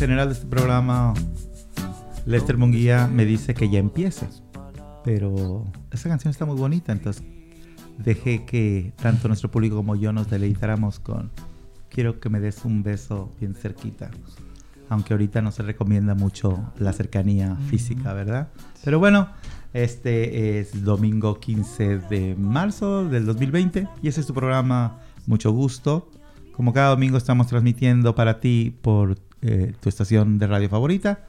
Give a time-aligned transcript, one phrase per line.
[0.00, 1.12] general de este programa,
[2.24, 4.28] Lester Munguía, me dice que ya empieza.
[5.04, 7.22] Pero esa canción está muy bonita, entonces
[7.98, 11.30] dejé que tanto nuestro público como yo nos deleitáramos con
[11.90, 14.10] Quiero que me des un beso bien cerquita.
[14.88, 18.48] Aunque ahorita no se recomienda mucho la cercanía física, ¿verdad?
[18.82, 19.28] Pero bueno,
[19.74, 26.10] este es domingo 15 de marzo del 2020 y ese es tu programa Mucho Gusto.
[26.52, 31.26] Como cada domingo estamos transmitiendo para ti por eh, tu estación de radio favorita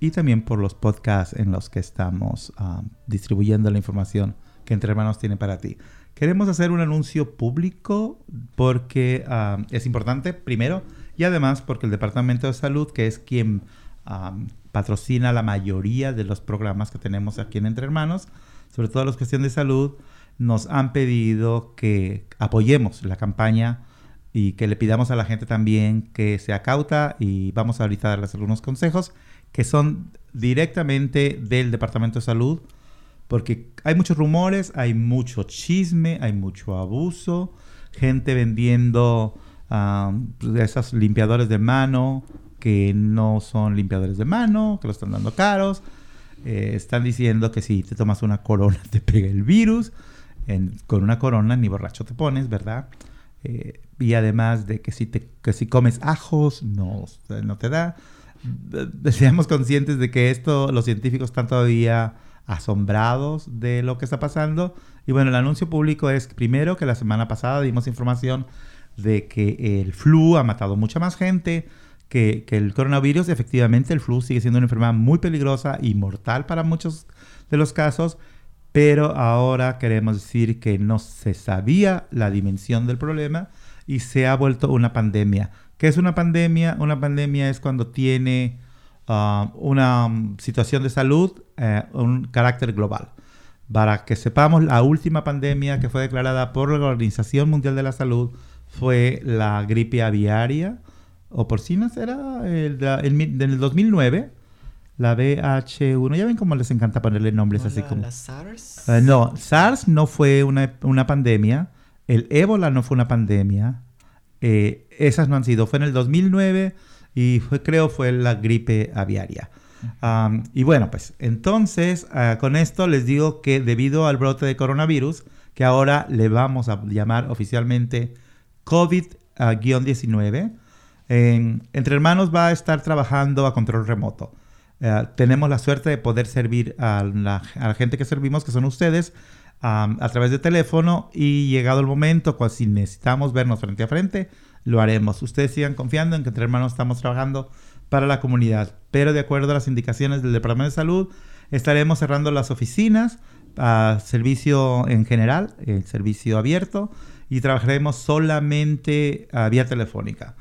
[0.00, 4.90] y también por los podcasts en los que estamos ah, distribuyendo la información que Entre
[4.90, 5.78] Hermanos tiene para ti.
[6.14, 8.18] Queremos hacer un anuncio público
[8.54, 10.82] porque ah, es importante, primero,
[11.16, 13.62] y además porque el Departamento de Salud, que es quien
[14.04, 14.36] ah,
[14.72, 18.28] patrocina la mayoría de los programas que tenemos aquí en Entre Hermanos,
[18.74, 19.94] sobre todo los cuestión de salud,
[20.38, 23.80] nos han pedido que apoyemos la campaña
[24.36, 28.10] y que le pidamos a la gente también que sea cauta y vamos ahorita a
[28.10, 29.14] darles algunos consejos
[29.50, 32.60] que son directamente del Departamento de Salud,
[33.28, 37.54] porque hay muchos rumores, hay mucho chisme, hay mucho abuso,
[37.92, 39.38] gente vendiendo
[39.70, 42.22] uh, esos limpiadores de mano
[42.60, 45.82] que no son limpiadores de mano, que lo están dando caros.
[46.44, 49.92] Eh, están diciendo que si te tomas una corona te pega el virus.
[50.86, 52.88] con una corona ni borracho te pones, ¿verdad?
[53.48, 57.04] Eh, y además de que si, te, que si comes ajos no,
[57.44, 57.94] no te da.
[59.12, 64.74] Seamos conscientes de que esto los científicos están todavía asombrados de lo que está pasando.
[65.06, 68.46] Y bueno, el anuncio público es primero que la semana pasada dimos información
[68.96, 71.68] de que el flu ha matado mucha más gente,
[72.08, 76.46] que, que, el coronavirus, efectivamente el flu sigue siendo una enfermedad muy peligrosa y mortal
[76.46, 77.06] para muchos
[77.50, 78.18] de los casos,
[78.76, 83.48] pero ahora queremos decir que no se sabía la dimensión del problema
[83.86, 85.50] y se ha vuelto una pandemia.
[85.78, 86.76] ¿Qué es una pandemia?
[86.78, 88.58] Una pandemia es cuando tiene
[89.08, 93.12] uh, una situación de salud, eh, un carácter global.
[93.72, 97.92] Para que sepamos, la última pandemia que fue declarada por la Organización Mundial de la
[97.92, 98.32] Salud
[98.66, 100.82] fue la gripe aviaria
[101.30, 104.35] o porcina, era el, el, el 2009
[104.98, 108.02] la BH1, ya ven cómo les encanta ponerle nombres así como...
[108.02, 108.84] ¿La SARS?
[108.88, 111.70] Uh, no, SARS no fue una, una, pandemia,
[112.06, 113.82] el ébola no fue una pandemia,
[114.40, 116.74] eh, esas no han sido, fue en el 2009
[117.14, 119.50] y fue, creo fue la gripe aviaria.
[120.02, 124.56] Um, y bueno, pues entonces uh, con esto les digo que debido al brote de
[124.56, 128.14] coronavirus, que ahora le vamos a llamar oficialmente
[128.64, 130.52] COVID-19,
[131.08, 134.32] Entre Hermanos va a estar trabajando a control remoto.
[134.80, 138.50] Uh, tenemos la suerte de poder servir a la, a la, gente que servimos, que
[138.50, 139.14] son ustedes,
[139.62, 143.88] um, a través de teléfono y llegado el momento, pues, si necesitamos vernos frente a
[143.88, 144.28] frente,
[144.64, 145.22] lo haremos.
[145.22, 147.50] Ustedes sigan confiando en que entre hermanos estamos trabajando
[147.88, 151.08] para la comunidad, pero de acuerdo a las indicaciones del Departamento de Salud,
[151.50, 153.18] estaremos cerrando las oficinas
[153.56, 156.90] a servicio en general, el servicio abierto,
[157.28, 160.36] y trabajaremos solamente a vía telefónica.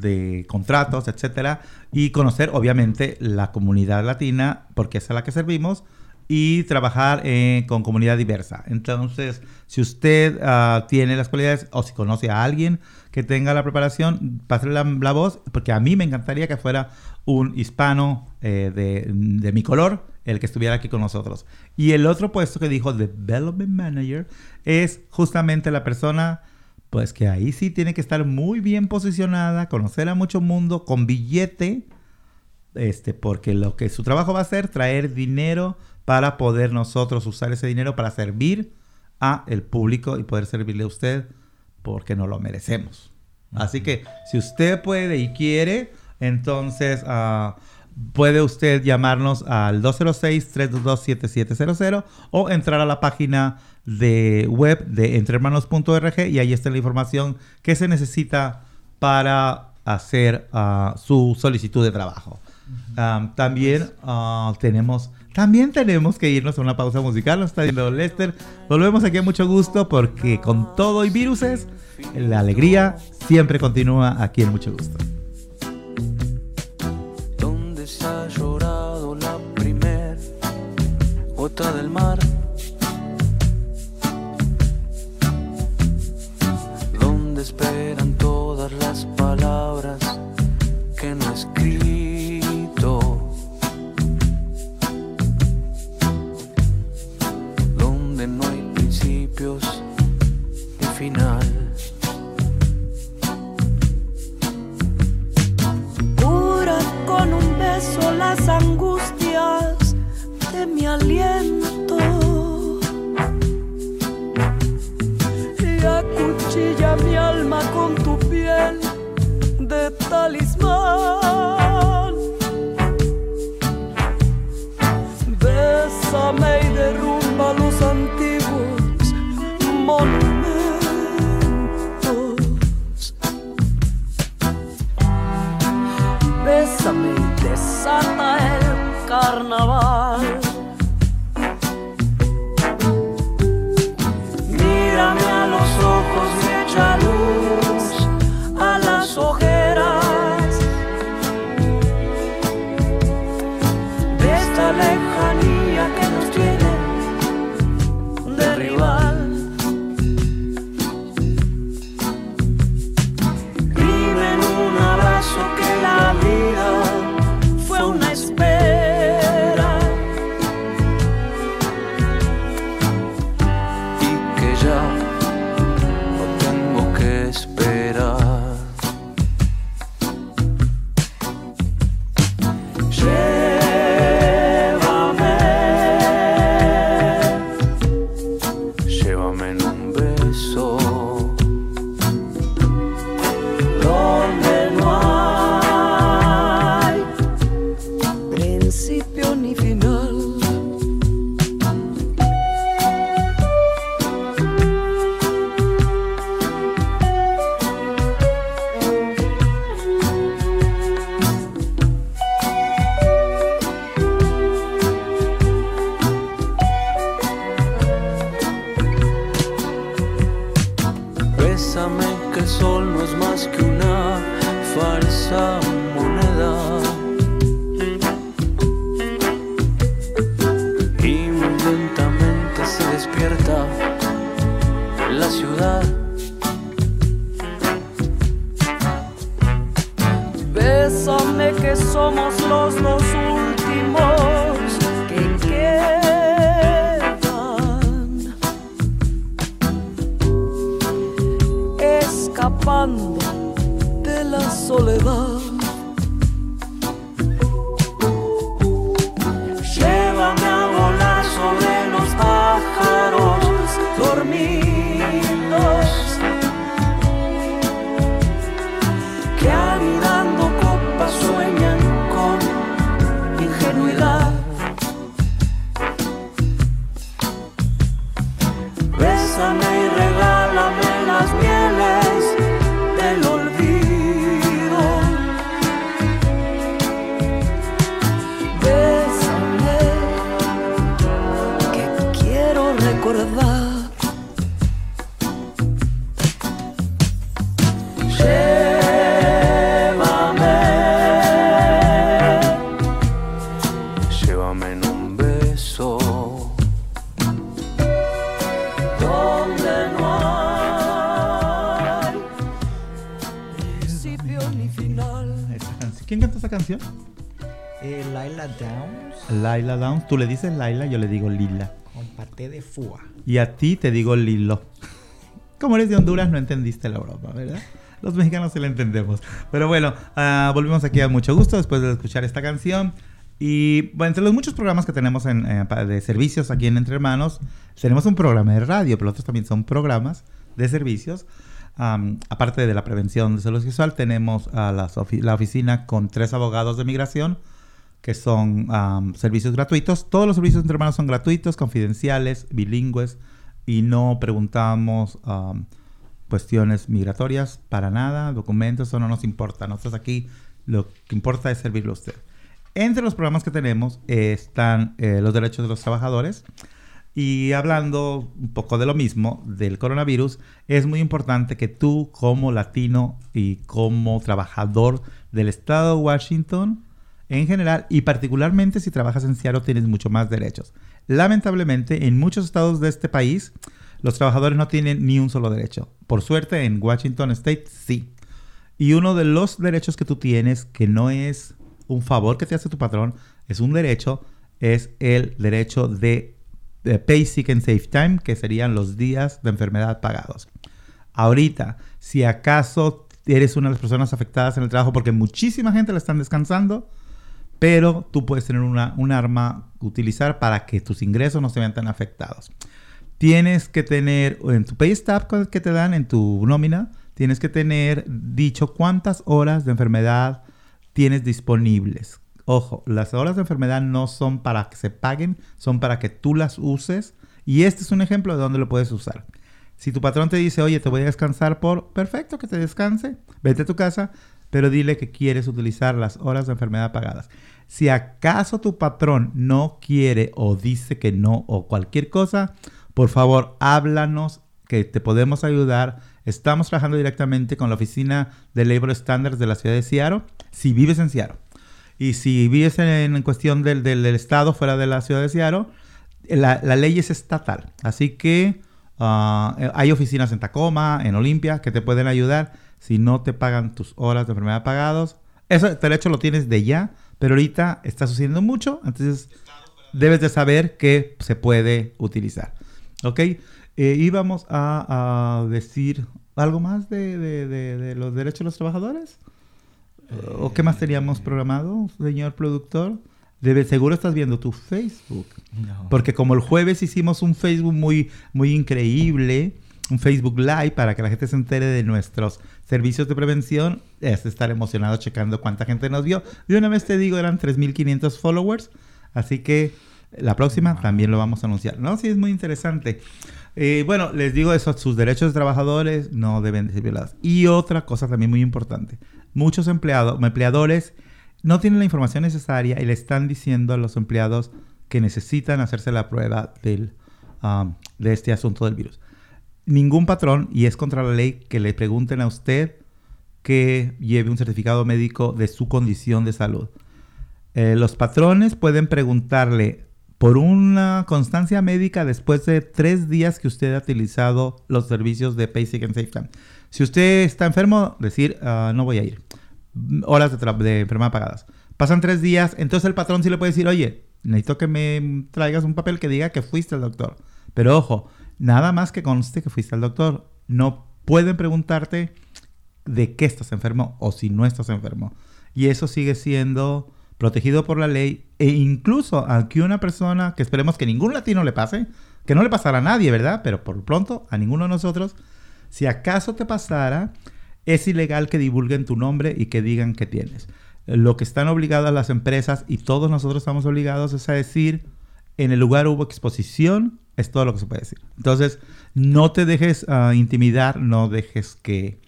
[0.00, 1.62] de contratos, etcétera,
[1.92, 5.84] y conocer obviamente la comunidad latina, porque es a la que servimos,
[6.28, 8.62] y trabajar eh, con comunidad diversa.
[8.66, 13.62] Entonces, si usted ah, tiene las cualidades o si conoce a alguien que tenga la
[13.62, 16.90] preparación, pásale la, voz, porque a mí me encantaría que fuera
[17.24, 21.46] un hispano eh, de, de, mi color el que estuviera aquí con nosotros.
[21.76, 24.28] Y el otro puesto que dijo Development Manager
[24.66, 26.42] es justamente la persona,
[26.90, 31.06] pues que ahí sí tiene que estar muy bien posicionada, conocer a mucho mundo, con
[31.06, 31.86] billete,
[32.74, 37.52] este, porque lo que su trabajo va a ser traer dinero para poder nosotros usar
[37.52, 38.72] ese dinero para servir
[39.20, 41.26] a el público y poder servirle a usted
[41.82, 43.12] porque no lo merecemos.
[43.52, 47.54] Así que si usted puede y quiere, entonces uh,
[48.12, 56.38] puede usted llamarnos al 206-322-7700 o entrar a la página de web de entrehermanos.org y
[56.38, 58.62] ahí está la información que se necesita
[58.98, 62.38] para hacer uh, su solicitud de trabajo.
[62.96, 67.38] Um, también uh, tenemos también tenemos que irnos a una pausa musical.
[67.38, 68.34] Nos está diciendo Lester.
[68.68, 71.68] Volvemos aquí a mucho gusto porque con todo y viruses,
[72.16, 72.96] la alegría
[73.28, 74.98] siempre continúa aquí en mucho gusto.
[81.58, 82.18] Del mar?
[87.00, 90.20] ¿Dónde esperan todas las palabras
[90.96, 91.98] que no escribí?
[100.98, 101.72] final.
[106.20, 109.87] Cura con un beso las angustias
[110.94, 111.98] aliento.
[115.58, 118.80] Y acuchilla mi alma con tu piel
[119.58, 122.14] de talismán.
[125.44, 129.12] Bésame y derrumba los antiguos
[129.86, 130.38] monumentos
[136.48, 140.47] bésame y desata el carnaval.
[146.76, 147.17] Ojos y
[279.38, 279.77] Bésame y
[320.08, 321.70] Tú le dices Laila, yo le digo Lila.
[321.92, 323.00] Con de fua.
[323.26, 324.62] Y a ti te digo Lilo.
[325.60, 327.60] Como eres de Honduras, no entendiste la broma, ¿verdad?
[328.00, 329.20] Los mexicanos se la entendemos.
[329.50, 332.94] Pero bueno, uh, volvimos aquí a mucho gusto después de escuchar esta canción.
[333.38, 336.94] Y bueno, entre los muchos programas que tenemos en, eh, de servicios aquí en Entre
[336.94, 337.40] Hermanos,
[337.80, 340.24] tenemos un programa de radio, pero otros también son programas
[340.56, 341.26] de servicios.
[341.78, 346.32] Um, aparte de la prevención de salud sexual, tenemos a la, la oficina con tres
[346.32, 347.38] abogados de migración
[348.00, 348.68] que son
[349.16, 350.08] servicios gratuitos.
[350.08, 353.18] Todos los servicios entre hermanos son gratuitos, confidenciales, bilingües
[353.66, 355.66] y no preguntamos um,
[356.28, 359.66] cuestiones migratorias para nada, documentos, eso no nos importa.
[359.66, 360.28] Nosotros aquí
[360.66, 362.14] lo que importa es servirle a usted.
[362.74, 366.44] Entre los programas que tenemos están eh, los derechos de los trabajadores.
[367.14, 370.38] Y hablando un poco de lo mismo, del coronavirus,
[370.68, 375.02] es muy importante que tú como latino y como trabajador
[375.32, 376.84] del estado de Washington,
[377.28, 380.72] en general, y particularmente si trabajas en Seattle, tienes mucho más derechos.
[381.06, 383.52] Lamentablemente, en muchos estados de este país,
[384.00, 385.92] los trabajadores no tienen ni un solo derecho.
[386.06, 388.14] Por suerte, en Washington State sí.
[388.78, 391.54] Y uno de los derechos que tú tienes, que no es
[391.86, 393.14] un favor que te hace tu patrón,
[393.48, 394.24] es un derecho,
[394.60, 396.36] es el derecho de,
[396.84, 400.48] de Pay Sick and Safe Time, que serían los días de enfermedad pagados.
[401.12, 405.92] Ahorita, si acaso eres una de las personas afectadas en el trabajo porque muchísima gente
[405.92, 406.88] la están descansando,
[407.58, 411.74] pero tú puedes tener una, un arma utilizar para que tus ingresos no se vean
[411.74, 412.50] tan afectados.
[413.18, 417.48] Tienes que tener en tu pay stub que te dan en tu nómina, tienes que
[417.48, 420.44] tener dicho cuántas horas de enfermedad
[420.92, 422.20] tienes disponibles.
[422.44, 426.34] Ojo, las horas de enfermedad no son para que se paguen, son para que tú
[426.34, 427.14] las uses.
[427.44, 429.26] Y este es un ejemplo de dónde lo puedes usar.
[429.76, 433.16] Si tu patrón te dice, oye, te voy a descansar por, perfecto, que te descanse,
[433.42, 434.12] vete a tu casa,
[434.50, 437.28] pero dile que quieres utilizar las horas de enfermedad pagadas.
[437.66, 442.54] Si acaso tu patrón no quiere o dice que no o cualquier cosa,
[442.94, 446.00] por favor háblanos que te podemos ayudar.
[446.24, 450.72] Estamos trabajando directamente con la oficina de Labor Standards de la ciudad de Seattle, si
[450.72, 451.36] vives en Seattle.
[451.98, 455.66] Y si vives en, cuestión del, estado fuera de la ciudad de Seattle,
[456.28, 457.72] la, ley es estatal.
[457.82, 458.60] Así que
[458.98, 463.74] ah, hay oficinas en Tacoma, en Olimpia, que te pueden ayudar si no te pagan
[463.74, 465.16] tus horas de enfermedad pagados.
[465.48, 469.30] Eso derecho lo tienes de ya, pero ahorita está sucediendo mucho, entonces
[469.92, 472.54] debes de saber que se puede utilizar.
[473.04, 473.20] ¿Ok?
[473.20, 473.38] Eh,
[473.76, 479.18] íbamos a, decir algo más de, los derechos de los trabajadores.
[480.38, 482.98] ¿O qué más teníamos programado, señor productor?
[483.40, 485.26] Debe, seguro estás viendo tu Facebook.
[485.90, 489.56] Porque como el jueves hicimos un Facebook muy, muy increíble,
[489.90, 494.26] un Facebook Live para que la gente se entere de nuestros servicios de prevención, es
[494.26, 496.22] estar emocionado checando cuánta gente nos vio.
[496.46, 498.70] De una vez te digo, eran 3.500 followers,
[499.14, 499.72] así que
[500.16, 501.78] la próxima también lo vamos a anunciar.
[501.78, 503.00] No, sí, es muy interesante.
[503.56, 507.14] Eh, bueno, les digo eso, sus derechos de trabajadores no deben ser violados.
[507.22, 508.98] Y otra cosa también muy importante,
[509.34, 510.92] muchos empleados, empleadores
[511.42, 514.50] no tienen la información necesaria y le están diciendo a los empleados
[514.88, 516.94] que necesitan hacerse la prueba del,
[517.42, 518.98] um, de este asunto del virus
[519.68, 522.76] ningún patrón, y es contra la ley, que le pregunten a usted
[523.42, 526.68] que lleve un certificado médico de su condición de salud.
[527.54, 529.86] Eh, los patrones pueden preguntarle
[530.18, 535.46] por una constancia médica después de tres días que usted ha utilizado los servicios de
[535.46, 536.28] Basic and Safe.
[536.70, 539.22] Si usted está enfermo, decir, ah, no voy a ir.
[540.04, 541.46] Horas de, de enfermedad pagadas.
[541.76, 545.62] Pasan tres días, entonces el patrón sí le puede decir, oye, necesito que me traigas
[545.62, 547.16] un papel que diga que fuiste al doctor.
[547.54, 550.30] Pero ojo, Nada más que conste que fuiste al doctor.
[550.46, 552.14] No pueden preguntarte
[552.84, 555.12] de qué estás enfermo o si no estás enfermo.
[555.54, 560.78] Y eso sigue siendo protegido por la ley e incluso aunque una persona, que esperemos
[560.78, 561.86] que ningún latino le pase,
[562.24, 563.40] que no le pasará a nadie, ¿verdad?
[563.42, 565.16] Pero por pronto a ninguno de nosotros,
[565.68, 567.12] si acaso te pasara,
[567.66, 570.48] es ilegal que divulguen tu nombre y que digan que tienes.
[570.86, 574.86] Lo que están obligadas las empresas y todos nosotros estamos obligados es a decir,
[575.36, 578.00] en el lugar hubo exposición es todo lo que se puede decir.
[578.16, 578.58] Entonces,
[578.94, 582.00] no te dejes ah, intimidar, no dejes que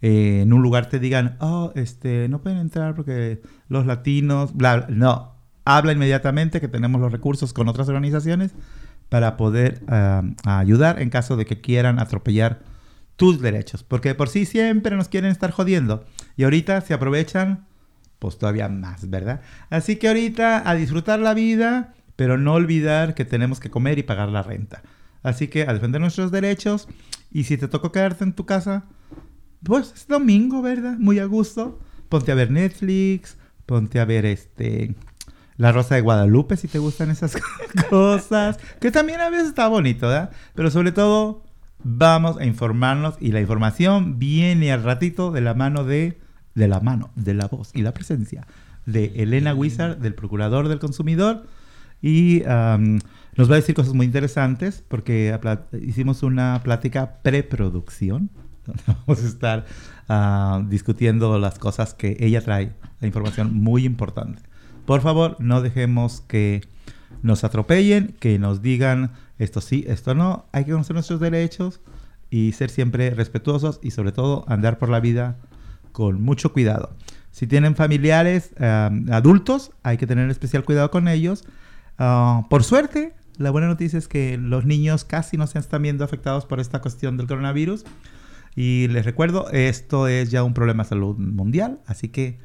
[0.00, 4.76] eh, en un lugar te digan, oh, este, no pueden entrar porque los latinos, bla,
[4.76, 4.86] bla.
[4.88, 8.52] No, habla inmediatamente que tenemos los recursos con otras organizaciones
[9.08, 12.60] para poder ah, ayudar en caso de que quieran atropellar
[13.16, 13.82] tus derechos.
[13.82, 16.04] Porque por sí siempre nos quieren estar jodiendo.
[16.36, 17.66] Y ahorita se aprovechan,
[18.20, 19.40] pues todavía más, ¿verdad?
[19.70, 24.02] Así que ahorita a disfrutar la vida pero no olvidar que tenemos que comer y
[24.02, 24.82] pagar la renta.
[25.22, 26.88] Así que a defender nuestros derechos
[27.30, 28.84] y si te tocó quedarte en tu casa,
[29.62, 30.96] pues es domingo, ¿verdad?
[30.98, 31.78] Muy a gusto.
[32.08, 34.94] Ponte a ver Netflix, ponte a ver este
[35.56, 37.36] La Rosa de Guadalupe si te gustan esas
[37.90, 40.30] cosas, que también a veces está bonito, ¿verdad?
[40.54, 41.42] Pero sobre todo
[41.84, 46.20] vamos a informarnos y la información viene al ratito de la mano de
[46.54, 48.46] de la mano, de la voz y la presencia
[48.86, 51.46] de Elena Wizard, del Procurador del Consumidor
[52.02, 52.98] y am,
[53.36, 55.38] nos va a decir cosas muy interesantes porque
[55.80, 58.30] hicimos una plática preproducción
[58.86, 59.66] vamos a estar
[60.08, 64.42] ah, discutiendo las cosas que ella trae, la información muy importante.
[64.86, 66.62] Por favor, no dejemos que
[67.22, 70.46] nos atropellen, que nos digan esto sí, esto no.
[70.52, 71.80] Hay que conocer nuestros derechos
[72.30, 75.38] y ser siempre respetuosos y sobre todo andar por la vida
[75.92, 76.96] con mucho cuidado.
[77.30, 81.44] Si tienen familiares ah, adultos, hay que tener especial cuidado con ellos.
[81.98, 86.04] Ah, por suerte, la buena noticia es que los niños casi no se están viendo
[86.04, 87.84] afectados por esta cuestión del coronavirus.
[88.54, 92.38] Y les recuerdo, esto es ya un problema de salud mundial, así que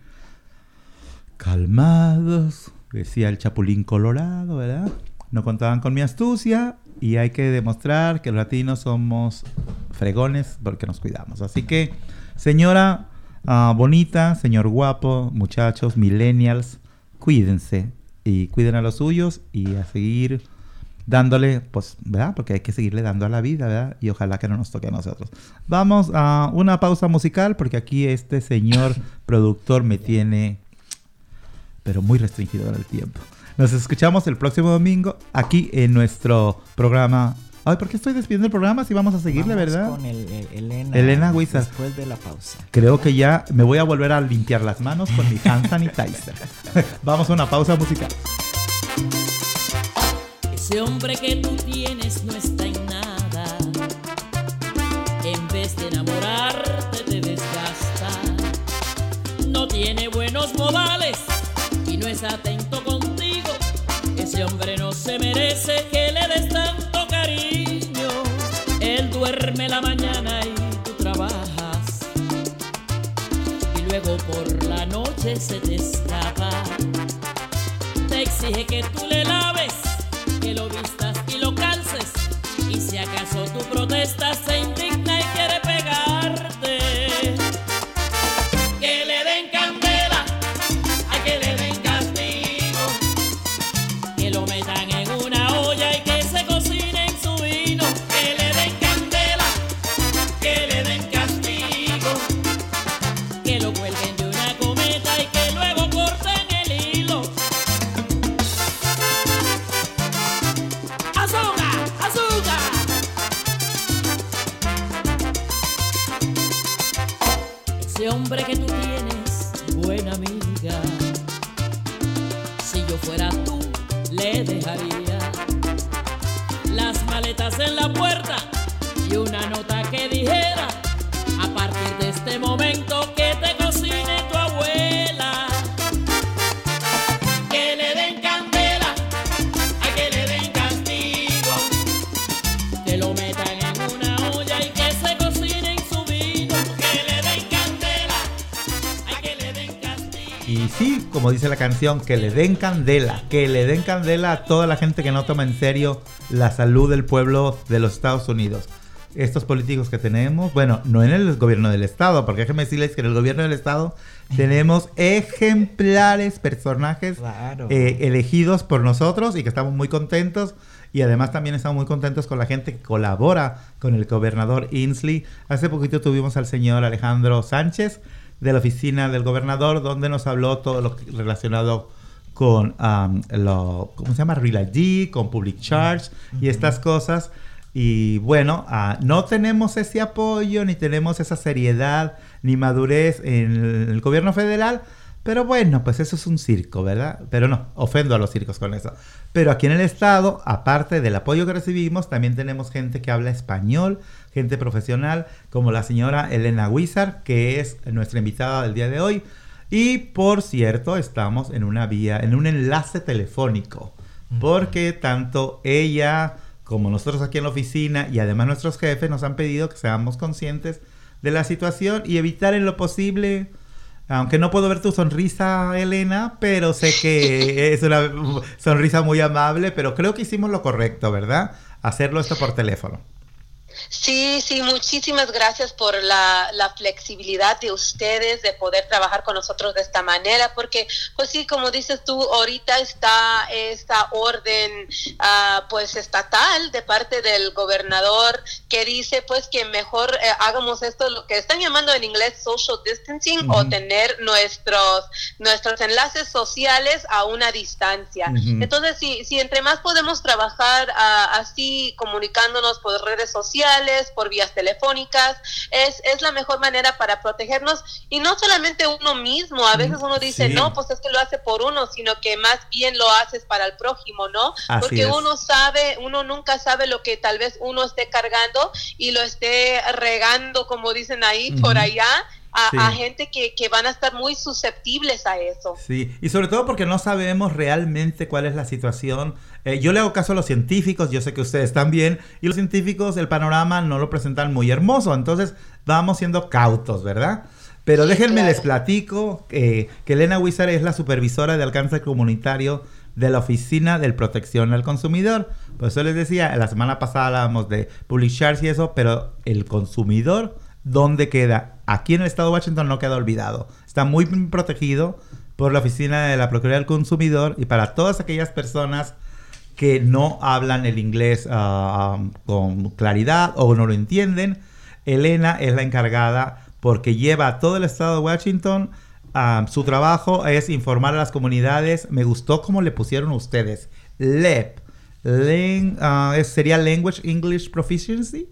[1.35, 4.91] calmados, decía el Chapulín Colorado, ¿verdad?
[5.31, 9.43] No contaban con mi astucia y hay que demostrar que los latinos somos
[9.91, 11.41] fregones porque nos cuidamos.
[11.41, 11.93] Así que,
[12.37, 13.09] señora
[13.45, 16.79] ah, bonita, señor guapo, muchachos, millennials,
[17.19, 17.96] cuídense
[18.27, 20.41] y cuiden a los suyos y a seguir
[21.05, 22.33] dándole, pues, ¿verdad?
[22.35, 23.97] Porque hay que seguirle dando a la vida, ¿verdad?
[24.01, 25.29] Y ojalá que no nos toque a nosotros.
[25.65, 30.57] Vamos a una pausa musical porque aquí este señor productor me tiene,
[31.83, 33.21] pero muy restringido en el tiempo.
[33.55, 37.37] Nos escuchamos el próximo domingo aquí en nuestro programa.
[37.69, 39.89] Ay, ¿por qué estoy despidiendo el programa si vamos a seguirle, Vamos verdad?
[39.89, 40.97] Con el, el- Elena.
[40.97, 41.65] Elena Huizar.
[41.65, 42.57] Después de la pausa.
[42.71, 46.33] Creo que ya me voy a volver a limpiar las manos con mi hand sanitizer.
[47.03, 48.07] vamos a una pausa musical.
[50.53, 52.06] Ese hombre que tú tienes
[75.27, 76.49] noche se te escapa
[78.09, 79.06] te exige que tú
[151.77, 155.25] canción, que le den candela, que le den candela a toda la gente que no
[155.25, 158.67] toma en serio la salud del pueblo de los Estados Unidos.
[159.13, 163.01] Estos políticos que tenemos, bueno, no en el gobierno del Estado, porque déjenme decirles que
[163.01, 163.95] en el gobierno del Estado
[164.35, 167.67] tenemos ejemplares personajes Claro.
[167.69, 170.55] eh, elegidos por nosotros y que estamos muy contentos.
[170.93, 175.25] Y además también estamos muy contentos con la gente que colabora con el gobernador Inslee.
[175.47, 177.99] Hace poquito tuvimos al señor Alejandro Sánchez
[178.39, 181.89] de la oficina del gobernador, donde nos habló todo lo relacionado
[182.33, 182.75] con
[183.31, 184.35] lo, ¿cómo se llama?
[184.35, 187.31] Real ID, con Public Charge y estas cosas.
[187.73, 194.01] Y bueno, ah, no tenemos ese apoyo, ni tenemos esa seriedad, ni madurez en el
[194.01, 194.81] gobierno federal.
[195.27, 197.19] Pero bueno, pues eso es un circo, ¿verdad?
[197.29, 198.93] Pero no, ofendo a los circos con eso.
[199.33, 203.29] Pero aquí en el estado, aparte del apoyo que recibimos, también tenemos gente que habla
[203.29, 203.99] español,
[204.37, 209.23] gente profesional, como la señora Elena Wizard, que es nuestra invitada del día de hoy.
[209.71, 213.95] Y por cierto, estamos en una vía, en un enlace telefónico,
[214.39, 219.35] porque tanto ella como nosotros aquí en la oficina y además nuestros jefes nos han
[219.35, 220.81] pedido que seamos conscientes
[221.23, 223.47] de la situación y evitar en lo posible,
[224.07, 228.11] aunque no puedo ver tu sonrisa, Elena, pero sé que es una
[228.57, 231.55] sonrisa muy amable, pero creo que hicimos lo correcto, ¿verdad?
[231.81, 232.99] Hacerlo esto por teléfono.
[233.89, 239.73] Sí, sí, muchísimas gracias por la, la, flexibilidad de ustedes de poder trabajar con nosotros
[239.73, 244.87] de esta manera, porque pues sí, como dices tú, ahorita está esta orden
[245.19, 251.09] uh, pues estatal de parte del gobernador que dice pues que mejor eh, hagamos esto,
[251.09, 253.65] lo que están llamando en inglés social distancing uh -huh.
[253.65, 255.05] o tener nuestros,
[255.39, 258.27] nuestros enlaces sociales a una distancia.
[258.29, 258.63] Uh -huh.
[258.63, 263.66] Entonces, si, si entre más podemos trabajar uh, así, comunicándonos por redes sociales,
[264.13, 265.37] por vías telefónicas,
[265.71, 270.17] es, es la mejor manera para protegernos y no solamente uno mismo, a veces uno
[270.19, 270.53] dice, sí.
[270.53, 273.65] no, pues es que lo hace por uno, sino que más bien lo haces para
[273.65, 274.53] el prójimo, ¿no?
[274.67, 275.07] Así Porque es.
[275.07, 279.81] uno sabe, uno nunca sabe lo que tal vez uno esté cargando y lo esté
[279.93, 281.61] regando, como dicen ahí, uh -huh.
[281.61, 282.07] por allá.
[282.53, 282.77] A, sí.
[282.79, 285.75] a, gente que, que, van a estar muy susceptibles a eso.
[285.85, 289.35] Sí, y sobre todo porque no sabemos realmente cuál es la situación.
[289.67, 292.55] Eh, yo le hago caso a los científicos, yo sé que ustedes también, y los
[292.55, 297.43] científicos el panorama no lo presentan muy hermoso, entonces vamos siendo cautos, ¿verdad?
[297.83, 298.47] Pero sí, déjenme claro.
[298.47, 302.83] les platico eh, que Elena Wizard es la supervisora de alcance comunitario
[303.15, 305.49] de la Oficina de Protección al Consumidor.
[305.77, 309.65] Por eso les decía, la semana pasada hablábamos de public shares y eso, pero el
[309.65, 311.79] consumidor ¿dónde queda?
[311.85, 313.67] Aquí en el estado de Washington no queda olvidado.
[313.85, 315.19] Está muy protegido
[315.57, 319.15] por la Oficina de la Procuraduría del Consumidor y para todas aquellas personas
[319.77, 324.57] que no hablan el inglés uh, con claridad o no lo entienden,
[325.05, 328.89] Elena es la encargada porque lleva todo el estado de Washington.
[329.35, 332.09] Uh, su trabajo es informar a las comunidades.
[332.09, 333.89] Me gustó cómo le pusieron ustedes.
[334.17, 334.79] LEP.
[335.23, 338.49] ¿Sería Language English Proficiency?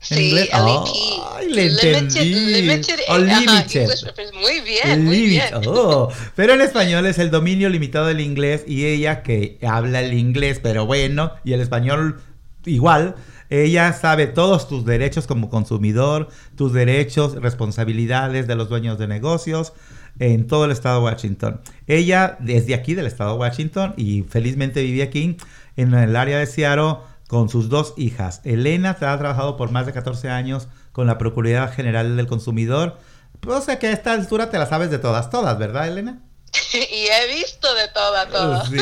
[0.00, 0.50] Sí, LEP.
[0.52, 2.34] Ay, le entendí.
[2.34, 3.90] Limited, oh, limited.
[3.90, 5.44] Ajá, muy bien, muy bien.
[5.66, 6.10] Oh.
[6.36, 10.60] Pero en español es el dominio limitado del inglés y ella que habla el inglés,
[10.62, 12.20] pero bueno, y el español
[12.64, 13.16] igual,
[13.48, 19.72] ella sabe todos tus derechos como consumidor, tus derechos, responsabilidades de los dueños de negocios
[20.18, 21.60] en todo el estado de Washington.
[21.86, 25.36] Ella desde aquí del estado de Washington y felizmente vive aquí
[25.76, 26.96] en el área de Seattle
[27.26, 28.40] con sus dos hijas.
[28.44, 32.98] Elena ha trabajado por más de 14 años con la Procuraduría General del Consumidor.
[33.46, 36.22] O sea que a esta altura te la sabes de todas, todas, ¿verdad, Elena?
[36.72, 38.68] y he visto de todas, todas.
[38.68, 38.78] Sí.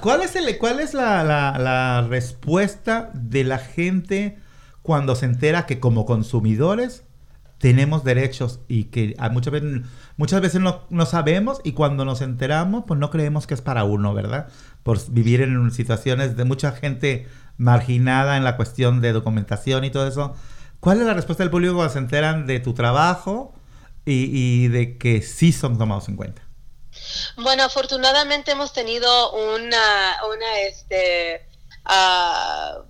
[0.00, 4.38] ¿Cuál es, el, cuál es la, la, la, respuesta de la gente
[4.82, 7.04] cuando se entera que como consumidores
[7.58, 9.82] tenemos derechos y que muchas veces,
[10.16, 13.84] muchas veces no, no sabemos y cuando nos enteramos pues no creemos que es para
[13.84, 14.48] uno, ¿verdad?
[14.82, 20.06] Por vivir en situaciones de mucha gente marginada en la cuestión de documentación y todo
[20.06, 20.34] eso.
[20.80, 23.54] ¿Cuál es la respuesta del público cuando se enteran de tu trabajo
[24.04, 26.42] y, de que sí son tomados en cuenta?
[27.36, 31.46] Bueno, afortunadamente hemos tenido una, una este,
[31.86, 32.82] uh,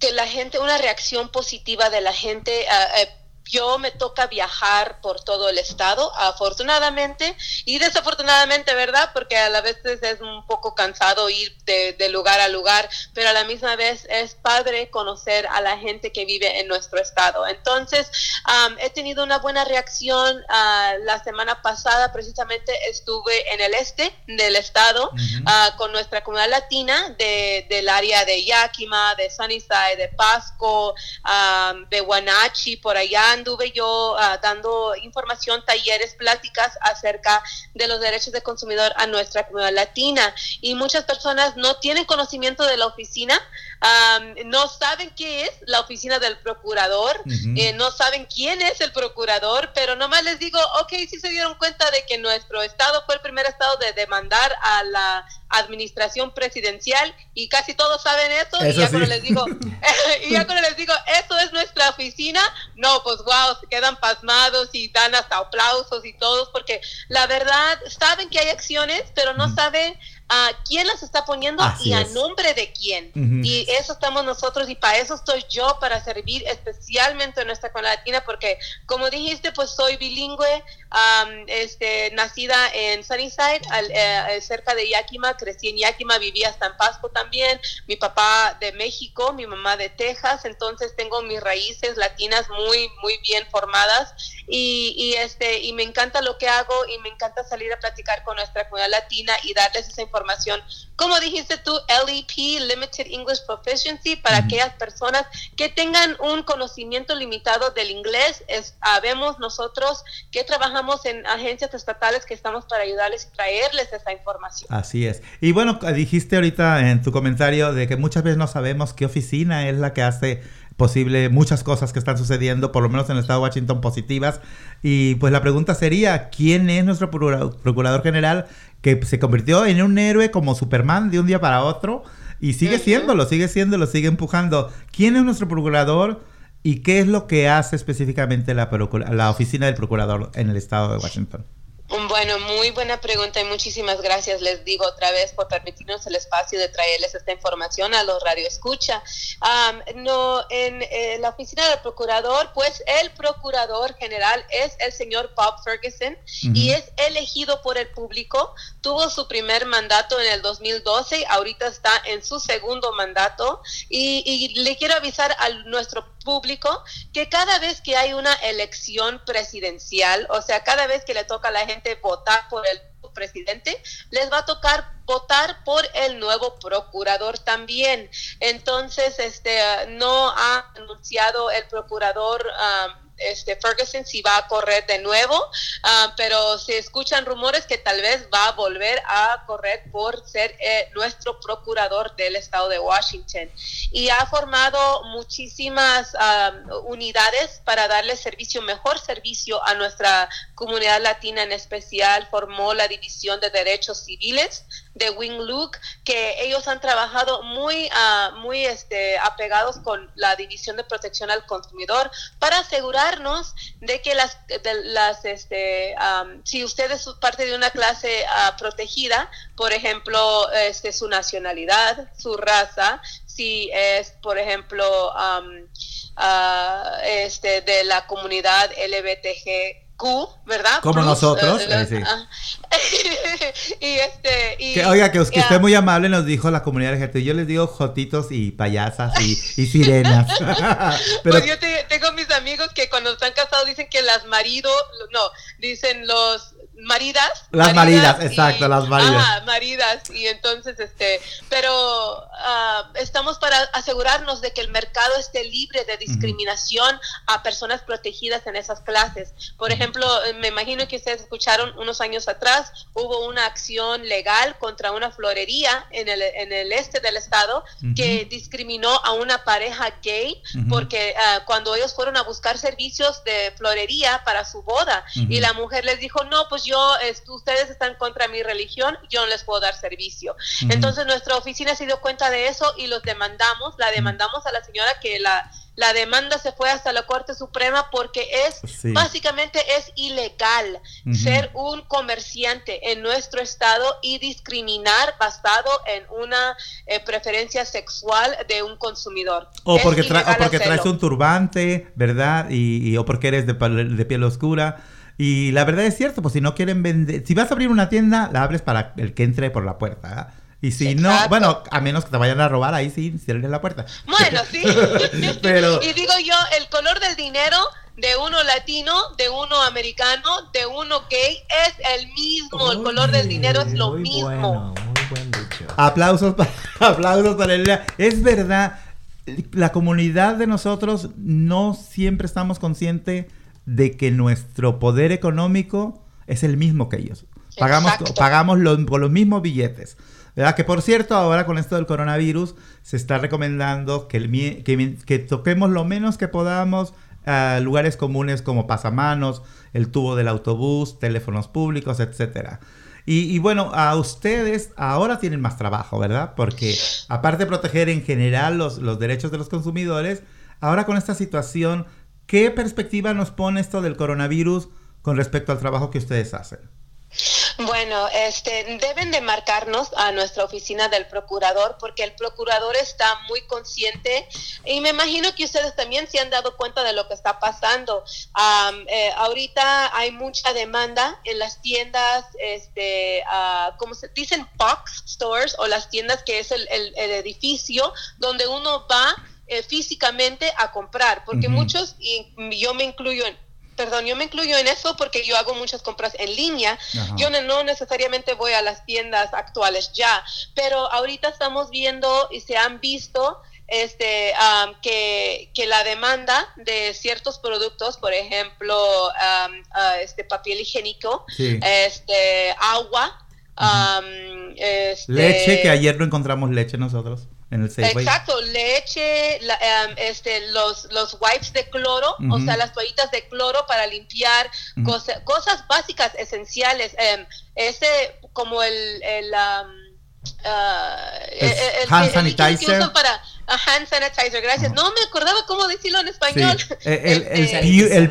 [0.00, 2.66] que la gente, una reacción positiva de la gente.
[2.68, 9.10] Uh, uh, yo me toca viajar por todo el estado, afortunadamente y desafortunadamente, ¿verdad?
[9.12, 13.30] Porque a la vez es un poco cansado ir de, de, lugar a lugar, pero
[13.30, 17.46] a la misma vez es padre conocer a la gente que vive en nuestro estado.
[17.46, 18.10] Entonces,
[18.46, 20.36] um, he tenido una buena reacción.
[20.36, 25.72] Uh, la semana pasada precisamente estuve en el este del estado uh -huh.
[25.72, 31.88] uh, con nuestra comunidad latina de, del área de Yakima, de Sunnyside, de Pasco, um,
[31.88, 37.42] de Wenatchee, por allá anduve yo uh, dando información, talleres, pláticas acerca
[37.74, 40.34] de los derechos de consumidor a nuestra comunidad latina.
[40.60, 43.40] Y muchas personas no tienen conocimiento de la oficina,
[43.82, 47.60] um, no saben qué es la oficina del procurador, uh -huh.
[47.60, 51.54] eh, no saben quién es el procurador, pero nomás les digo, ok, sí se dieron
[51.56, 57.14] cuenta de que nuestro estado fue el primer estado de demandar a la administración presidencial
[57.34, 58.92] y casi todos saben eso, eso y ya sí.
[58.92, 59.44] cuando les digo,
[60.26, 62.40] y ya cuando les digo, eso es nuestra oficina,
[62.74, 67.78] no, pues wow, se quedan pasmados y dan hasta aplausos y todos, porque la verdad
[67.98, 71.92] saben que hay acciones, pero no saben a uh, quién las está poniendo Así y
[71.92, 72.12] a es.
[72.12, 73.12] nombre de quién.
[73.14, 73.46] Uh -huh.
[73.46, 77.96] Y eso estamos nosotros y para eso estoy yo, para servir especialmente en nuestra comunidad
[77.98, 84.74] latina, porque como dijiste, pues soy bilingüe, um, este, nacida en Sunnyside, al, eh, cerca
[84.74, 89.46] de Yakima, crecí en Yakima, viví hasta en Pasco también, mi papá de México, mi
[89.46, 94.14] mamá de Texas, entonces tengo mis raíces latinas muy, muy bien formadas
[94.46, 98.22] y, y, este, y me encanta lo que hago y me encanta salir a platicar
[98.24, 100.62] con nuestra comunidad latina y darles esa información.
[100.94, 104.44] Como dijiste tú, LEP, Limited English Proficiency, para uh -huh.
[104.46, 108.44] aquellas personas que tengan un conocimiento limitado del inglés.
[108.48, 114.12] Es, sabemos nosotros que trabajamos en agencias estatales que estamos para ayudarles y traerles esa
[114.12, 114.72] información.
[114.72, 115.22] Así es.
[115.40, 119.68] Y bueno, dijiste ahorita en tu comentario de que muchas veces no sabemos qué oficina
[119.68, 120.42] es la que hace
[120.76, 124.40] posible muchas cosas que están sucediendo, por lo menos en el estado de Washington, positivas.
[124.82, 128.46] Y pues la pregunta sería, ¿quién es nuestro procurador general
[128.82, 132.04] que se convirtió en un héroe como Superman de un día para otro?
[132.40, 134.70] Y sigue siéndolo, sigue siéndolo, sigue empujando.
[134.94, 136.22] ¿Quién es nuestro procurador
[136.66, 138.68] y qué es lo que hace específicamente la,
[139.12, 141.46] la oficina del procurador en el estado de Washington?
[142.08, 146.58] Bueno, muy buena pregunta y muchísimas gracias, les digo otra vez, por permitirnos el espacio
[146.58, 149.00] de traerles esta información a los Radio Escucha.
[149.94, 155.62] no, en, eh, la oficina del procurador, pues el procurador general es el señor Bob
[155.62, 156.18] Ferguson
[156.52, 158.56] y es elegido por el público.
[158.80, 164.60] Tuvo su primer mandato en el 2012, ahorita está en su segundo mandato y, y
[164.64, 166.84] le quiero avisar a nuestro público
[167.14, 171.48] que cada vez que hay una elección presidencial, o sea, cada vez que le toca
[171.48, 172.78] a la gente votar por el
[173.14, 178.10] presidente, les va a tocar votar por el nuevo procurador también.
[178.40, 179.58] Entonces, este,
[179.90, 182.44] no ha anunciado el procurador.
[182.44, 185.38] Um, este Ferguson si va a correr de nuevo,
[185.82, 190.56] ah, pero se escuchan rumores que tal vez va a volver a correr por ser
[190.58, 193.50] eh, nuestro procurador del estado de Washington.
[193.92, 196.52] Y ha formado muchísimas ah,
[196.84, 202.26] unidades para darle servicio, mejor servicio a nuestra comunidad latina en especial.
[202.28, 204.64] Formó la División de Derechos Civiles
[204.94, 210.76] de Wing Luke, que ellos han trabajado muy, uh, muy este, apegados con la División
[210.76, 215.94] de Protección al Consumidor para asegurarnos de que las, de las este,
[216.44, 222.36] si usted es parte de una clase uh, protegida, por ejemplo, este, su nacionalidad, su
[222.36, 225.68] raza, si es, por ejemplo, um,
[226.16, 230.80] uh, este, de la comunidad LBTG Q, ¿verdad?
[230.82, 231.62] Como nosotros.
[231.62, 232.28] Eh, eh, ah.
[233.80, 234.56] y este.
[234.58, 237.16] Y, que, oiga, que, usted es muy amable nos dijo la comunidad LGBT.
[237.18, 239.34] Yo les digo jotitos y payasas y,
[239.66, 240.30] sirenas.
[241.22, 241.38] Pero...
[241.38, 241.54] Pues yo
[241.88, 244.70] tengo mis amigos que cuando están casados dicen que las marido,
[245.12, 245.20] no,
[245.58, 247.44] dicen los maridas.
[247.50, 249.24] Las maridas, exacto, las maridas.
[249.26, 250.10] Ah, maridas.
[250.10, 251.70] Y entonces, este, pero
[252.38, 258.46] ah, estamos para asegurarnos de que el mercado esté libre de discriminación a personas protegidas
[258.46, 259.32] en esas clases.
[259.56, 260.06] Por ejemplo,
[260.40, 265.86] me imagino que ustedes escucharon unos años atrás, hubo una acción legal contra una florería
[265.90, 271.42] en el, en el este del estado que discriminó a una pareja gay porque ah,
[271.46, 276.00] cuando ellos fueron a buscar servicios de florería para su boda y la mujer les
[276.00, 276.94] dijo, no, pues yo,
[277.28, 280.36] ustedes están contra mi religión, yo no les puedo dar servicio.
[280.68, 284.62] Entonces nuestra oficina se dio cuenta de eso y los demandamos, la demandamos a la
[284.64, 288.60] señora que la, la demanda se fue hasta la Corte Suprema porque es
[288.92, 290.80] básicamente es ilegal
[291.12, 298.62] ser un comerciante en nuestro estado y discriminar basado en una eh, preferencia sexual de
[298.62, 299.48] un consumidor.
[299.64, 300.02] O porque,
[300.38, 302.46] porque traes un turbante, ¿verdad?
[302.48, 304.82] Y, o porque eres de, de piel oscura.
[305.18, 307.88] Y la verdad es cierto, pues si no quieren vender, si vas a abrir una
[307.88, 310.34] tienda, la abres para el que entre por la puerta.
[310.60, 313.60] Y si no, bueno, a menos que te vayan a robar, ahí sí, cierren la
[313.60, 313.86] puerta.
[314.06, 314.62] Bueno, sí.
[315.42, 315.82] Pero...
[315.82, 317.56] Y digo yo, el color del dinero
[317.96, 322.72] de uno latino, de uno americano, de uno gay es el mismo.
[322.72, 324.74] el color del dinero es lo mismo.
[324.74, 325.66] muy buen dicho.
[325.76, 326.50] Aplausos para,
[326.80, 327.80] aplausos para el...
[327.96, 328.78] Es verdad,
[329.52, 333.26] la comunidad de nosotros no siempre estamos conscientes
[333.66, 337.26] de que nuestro poder económico es el mismo que ellos.
[337.58, 339.96] Pagamos, pagamos con los mismos billetes.
[340.36, 340.54] ¿Verdad?
[340.54, 345.70] Que por cierto, ahora con esto del coronavirus, se está recomendando que, el, que, toquemos
[345.70, 346.92] lo menos que podamos
[347.24, 349.42] a lugares comunes como pasamanos,
[349.72, 352.60] el tubo del autobús, teléfonos públicos, etcétera.
[353.08, 356.34] Y, bueno, a ustedes ahora tienen más trabajo, ¿verdad?
[356.36, 356.74] Porque
[357.08, 360.24] aparte de proteger en general los, los derechos de los consumidores,
[360.60, 361.86] ahora con esta situación
[362.26, 364.68] ¿Qué perspectiva nos pone esto del coronavirus
[365.02, 366.58] con respecto al trabajo que ustedes hacen?
[367.58, 373.40] Bueno, este, deben de marcarnos a nuestra oficina del procurador porque el procurador está muy
[373.46, 374.28] consciente
[374.64, 378.04] y me imagino que ustedes también se han dado cuenta de lo que está pasando.
[378.88, 385.56] Eh, ahorita hay mucha demanda en las tiendas, este, uh, como se dicen, box stores
[385.58, 389.16] o las tiendas que es el edificio donde uno va
[389.48, 392.26] eh, físicamente a comprar, porque muchos, y
[392.58, 393.36] yo me incluyo en,
[393.76, 396.78] perdón, yo me incluyo en eso porque yo hago muchas compras en línea.
[397.16, 400.24] Yo no, necesariamente voy a las tiendas actuales ya,
[400.54, 404.32] pero ahorita estamos viendo y se han visto este
[404.82, 409.10] que, que, la demanda de ciertos productos, por ejemplo,
[410.02, 413.26] este papel higiénico, este agua,
[414.56, 417.28] este, leche, que ayer no encontramos leche nosotros.
[417.50, 418.04] En el Safeway.
[418.04, 423.28] Exacto, leche, la, em, este, los, los wipes de cloro, o sea, las toallitas de
[423.28, 424.50] cloro para limpiar,
[424.84, 426.94] cosa- cosas básicas, esenciales.
[426.98, 427.24] em,
[427.54, 429.00] ese, como el...
[429.02, 429.70] el am,
[430.44, 432.78] ah, El el- hand el líquido que sanitizer.
[432.80, 434.72] usan para ah, hand sanitizer, gracias.
[434.72, 436.56] No me acordaba cómo decirlo en Sí, español.
[436.84, 438.06] el, el, el, Este, el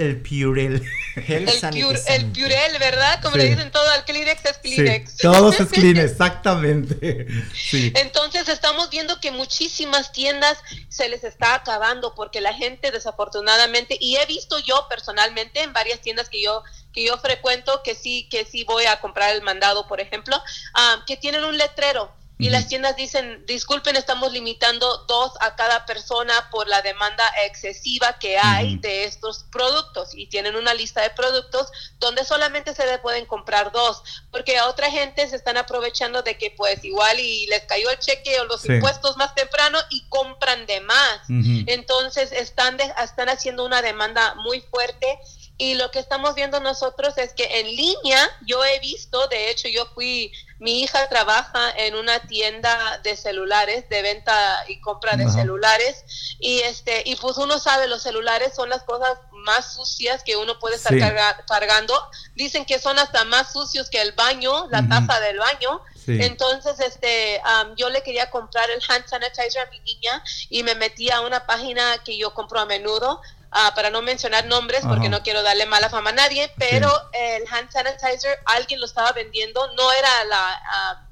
[0.00, 0.82] el Purell.
[1.14, 3.20] Gel el, pure, el Purell, ¿verdad?
[3.22, 3.42] Como Sí.
[3.42, 5.16] le dicen todo al Kleenex es Sí, Kleenex.
[5.18, 7.26] todos es clean, exactamente.
[7.54, 7.92] Sí.
[7.96, 10.58] Entonces estamos viendo que muchísimas tiendas
[10.88, 16.00] se les está acabando porque la gente desafortunadamente y he visto yo personalmente en varias
[16.00, 19.86] tiendas que yo que yo frecuento que sí que sí voy a comprar el mandado
[19.86, 20.40] por ejemplo
[20.74, 25.86] ah, que tienen un letrero y las tiendas dicen disculpen estamos limitando dos a cada
[25.86, 31.10] persona por la demanda excesiva que hay de estos productos y tienen una lista de
[31.10, 31.68] productos
[31.98, 36.36] donde solamente se le pueden comprar dos porque a otra gente se están aprovechando de
[36.38, 38.72] que pues igual y les cayó el cheque o los Sí.
[38.72, 41.20] impuestos más temprano y compran de más.
[41.66, 45.18] Entonces están, de- están haciendo una demanda muy fuerte.
[45.58, 49.68] Y lo que estamos viendo nosotros es que en línea yo he visto, de hecho
[49.68, 55.24] yo fui, mi hija trabaja en una tienda de celulares, de venta y compra de
[55.24, 55.32] Ajá.
[55.32, 56.04] celulares
[56.38, 60.58] y este y pues uno sabe los celulares son las cosas más sucias que uno
[60.58, 60.98] puede estar Sí.
[61.00, 61.94] carga- cargando.
[62.34, 64.88] Dicen que son hasta más sucios que el baño, la Ujú.
[64.90, 65.80] taza del baño.
[66.04, 66.18] Sí.
[66.22, 70.74] Entonces, este, am, yo le quería comprar el hand sanitizer a mi niña y me
[70.74, 75.06] metí a una página que yo compro a menudo, ah, para no mencionar nombres porque
[75.08, 75.16] Ajá.
[75.16, 79.72] no quiero darle mala fama a nadie, pero el hand sanitizer alguien lo estaba vendiendo,
[79.74, 81.06] no era la, ah,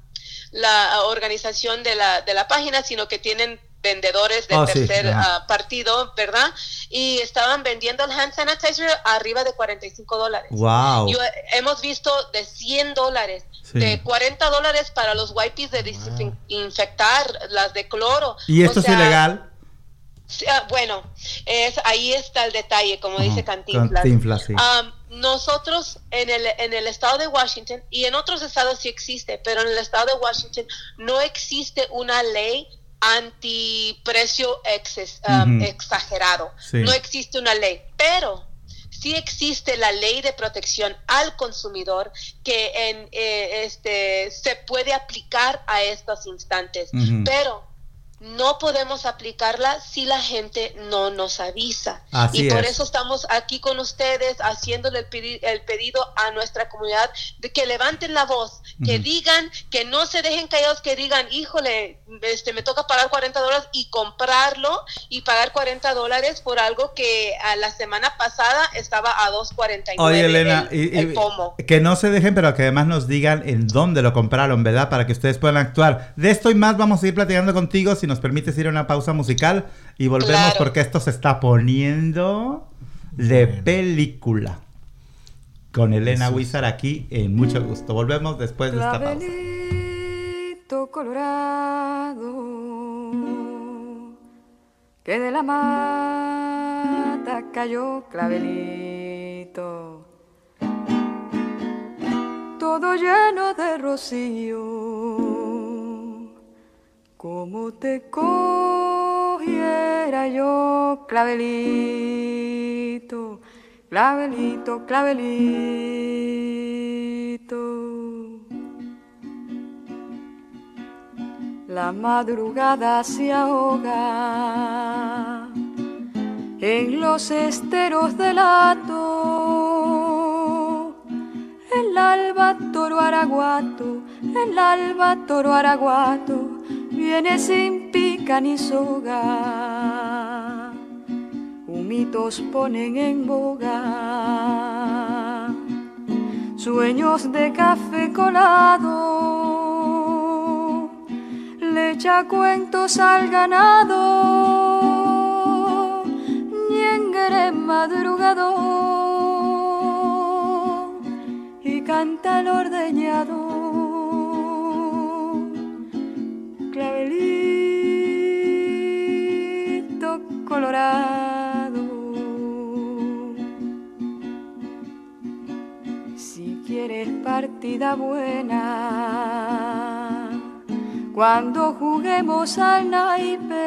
[0.51, 5.07] la organización de la, de la página, sino que tienen vendedores de Oh, sí, tercer
[5.15, 6.51] ah, partido, ¿verdad?
[6.89, 10.49] Y estaban vendiendo el hand sanitizer arriba de 45 dólares.
[10.51, 11.09] Wow.
[11.09, 11.17] Yo,
[11.53, 13.79] hemos visto de 100 dólares, Sí.
[13.79, 18.35] de 40 dólares para los wipes de desinfectar, las de cloro.
[18.47, 19.48] ¿Y O esto es ilegal?
[20.49, 21.03] Ah, bueno,
[21.45, 24.03] es, ahí está el detalle, como dice Cantinflas.
[24.03, 24.53] Cantinflas, sí.
[24.57, 29.37] Am, nosotros en el, en el estado de Washington, y en otros estados sí existe,
[29.39, 30.65] pero en el estado de Washington
[30.97, 32.67] no existe una ley
[33.01, 35.63] antiprecio exes- Ujú.
[35.65, 36.51] exagerado.
[36.59, 36.77] Sí.
[36.77, 38.45] No existe una ley, pero
[38.89, 42.11] sí existe la ley de protección al consumidor
[42.43, 46.89] que en, eh, este, se puede aplicar a estos instantes,
[47.23, 47.65] pero
[48.19, 52.01] no podemos aplicarla si la gente no nos avisa.
[52.11, 52.71] Así y por es.
[52.71, 57.09] eso estamos aquí con ustedes haciéndole el, pedi- el pedido a nuestra comunidad
[57.39, 61.99] de que levanten la voz, que digan, que no se dejen callados, que digan, híjole,
[62.21, 67.33] este, me toca pagar 40 dólares y comprarlo y pagar 40 dólares por algo que
[67.43, 71.55] a la semana pasada estaba a 2.49 Oye, Elena, el, y- el pomo.
[71.67, 74.89] que no se dejen, pero que además nos digan en dónde lo compraron, ¿verdad?
[74.89, 76.13] Para que ustedes puedan actuar.
[76.15, 79.13] De esto y más vamos a ir platicando contigo nos permites ir a una pausa
[79.13, 80.55] musical y volvemos Claro.
[80.57, 82.67] porque esto se está poniendo
[83.13, 84.59] de película.
[85.71, 87.93] Con Elena Wizard aquí en mucho gusto.
[87.93, 89.15] Volvemos después de esta pausa.
[89.19, 92.19] Clavelito colorado
[95.03, 100.05] que de la mata cayó clavelito,
[102.59, 105.48] todo lleno de rocío,
[107.19, 109.39] como te cogiera
[110.29, 111.41] yo clavelito,
[113.89, 115.19] clavelito, clavelito.
[121.67, 123.89] La madrugada se ahoga
[126.61, 128.95] en los esteros del hato.
[131.75, 136.58] El alba toro araguato, el alba toro araguato,
[136.91, 139.21] viene sin pica ni soga.
[141.67, 143.79] Humitos ponen en boga.
[146.59, 148.89] Sueños de café colado,
[151.61, 153.95] le echa cuentos al ganado,
[156.69, 158.49] ñengere madrugado
[161.63, 163.48] y canta el ordeñado,
[166.79, 167.19] clavelito
[170.47, 171.83] colorado.
[176.15, 178.69] Si quieres partida buena,
[181.13, 183.57] cuando juguemos al naipe,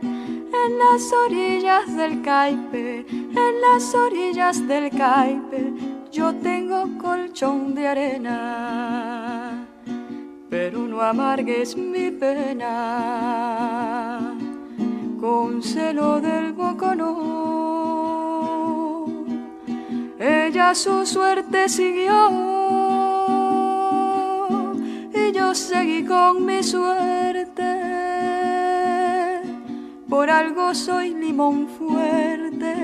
[0.00, 5.74] en las orillas del caipe, en las orillas del caipe,
[6.10, 9.69] yo tengo colchón de arena.
[10.50, 12.66] Pero no amargues mi pena
[15.20, 17.06] con celo del boconó.
[20.18, 22.28] Ella su suerte siguió
[25.14, 27.70] y yo seguí con mi suerte.
[30.08, 32.74] Por algo soy limón fuerte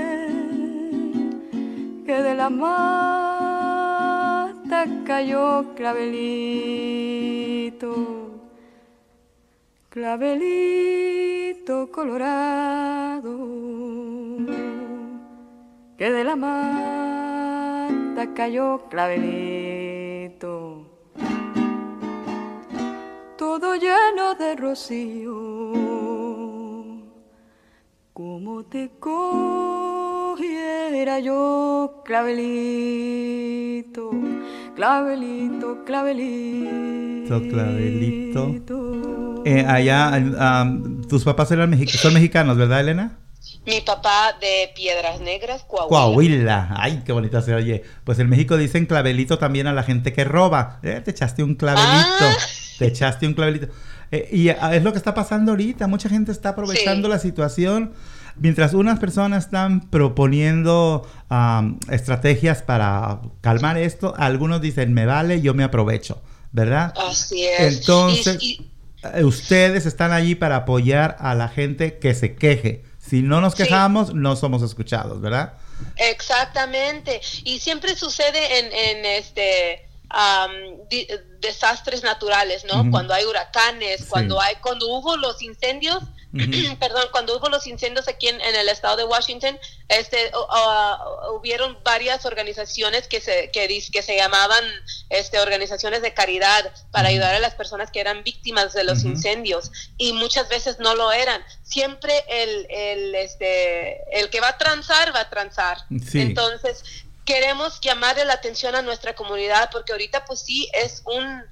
[2.06, 3.35] que de la mata
[5.04, 6.20] cayó clavelito,
[9.88, 13.48] clavelito colorado,
[15.96, 20.82] que de la mata cayó clavelito,
[23.36, 25.72] todo lleno de rocío,
[28.12, 30.26] como te cogiera
[31.20, 34.10] yo clavelito,
[34.76, 37.42] clavelito, clavelito.
[37.50, 39.42] clavelito.
[39.44, 40.12] Eh, allá,
[40.62, 43.18] um, tus papás eran mexicanos, son mexicanos, ¿verdad, Elena?
[43.64, 45.88] Mi papá de Piedras Negras, Coahuila.
[45.88, 46.74] Coahuila.
[46.76, 47.82] Ay, qué bonita se oye.
[48.04, 50.78] Pues en México dicen clavelito también a la gente que roba.
[50.82, 51.86] Eh, te echaste un clavelito.
[52.20, 52.36] Ah.
[52.78, 53.68] Te echaste un clavelito.
[54.10, 55.86] Eh, y ah, es lo que está pasando ahorita.
[55.86, 57.12] Mucha gente está aprovechando Sí.
[57.12, 57.92] la situación.
[58.38, 65.54] Mientras unas personas están proponiendo am, estrategias para calmar esto, algunos dicen, me vale, yo
[65.54, 66.20] me aprovecho,
[66.52, 66.92] ¿verdad?
[67.08, 67.78] Así es.
[67.78, 68.70] Entonces, Y- y-
[69.14, 72.84] eh, ustedes están allí para apoyar a la gente que se queje.
[72.98, 73.62] Si no nos Sí.
[73.62, 75.54] quejamos, no somos escuchados, ¿verdad?
[75.96, 77.20] Exactamente.
[77.44, 79.82] Y siempre sucede en, en este
[80.90, 81.06] di-
[81.40, 82.90] desastres naturales, ¿no?
[82.90, 84.06] Cuando hay huracanes, Sí.
[84.08, 86.02] cuando hay, cuando hubo los incendios,
[86.80, 89.58] Perdón, cuando hubo los incendios aquí en, en el estado de Washington,
[89.88, 94.64] este, o- hubieron varias organizaciones que se, que, se llamaban
[95.10, 99.70] este, organizaciones de caridad para ayudar a las personas que eran víctimas de los incendios
[99.96, 101.42] y muchas veces no lo eran.
[101.62, 105.78] Siempre el, el, este, el que va a transar, va a transar.
[106.10, 106.20] Sí.
[106.20, 106.82] Entonces,
[107.24, 111.42] queremos llamarle la atención a nuestra comunidad porque ahorita pues sí es un,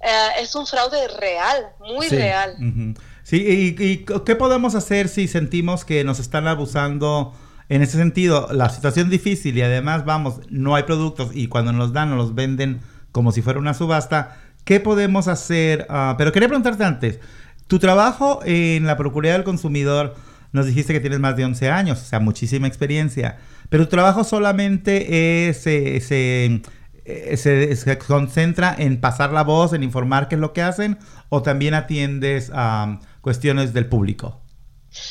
[0.00, 2.16] eh, es un fraude real, muy Sí.
[2.16, 2.56] real.
[2.58, 2.98] Ujú.
[3.28, 3.44] Sí,
[3.78, 7.34] y, y qué podemos hacer si sentimos que nos están abusando
[7.68, 8.48] en ese sentido?
[8.52, 12.16] La situación es difícil y además, vamos, no hay productos y cuando nos dan, nos
[12.16, 12.80] los venden
[13.12, 14.38] como si fuera una subasta.
[14.64, 15.86] ¿Qué podemos hacer?
[15.90, 17.20] Ah, pero quería preguntarte antes,
[17.66, 20.14] tu trabajo en la Procuraduría del Consumidor,
[20.52, 23.36] nos dijiste que tienes más de 11 años, o sea, muchísima experiencia,
[23.68, 29.82] pero tu trabajo solamente es, eh, se, se, se concentra en pasar la voz, en
[29.82, 30.96] informar qué es lo que hacen,
[31.28, 34.40] o también atiendes a cuestiones del público.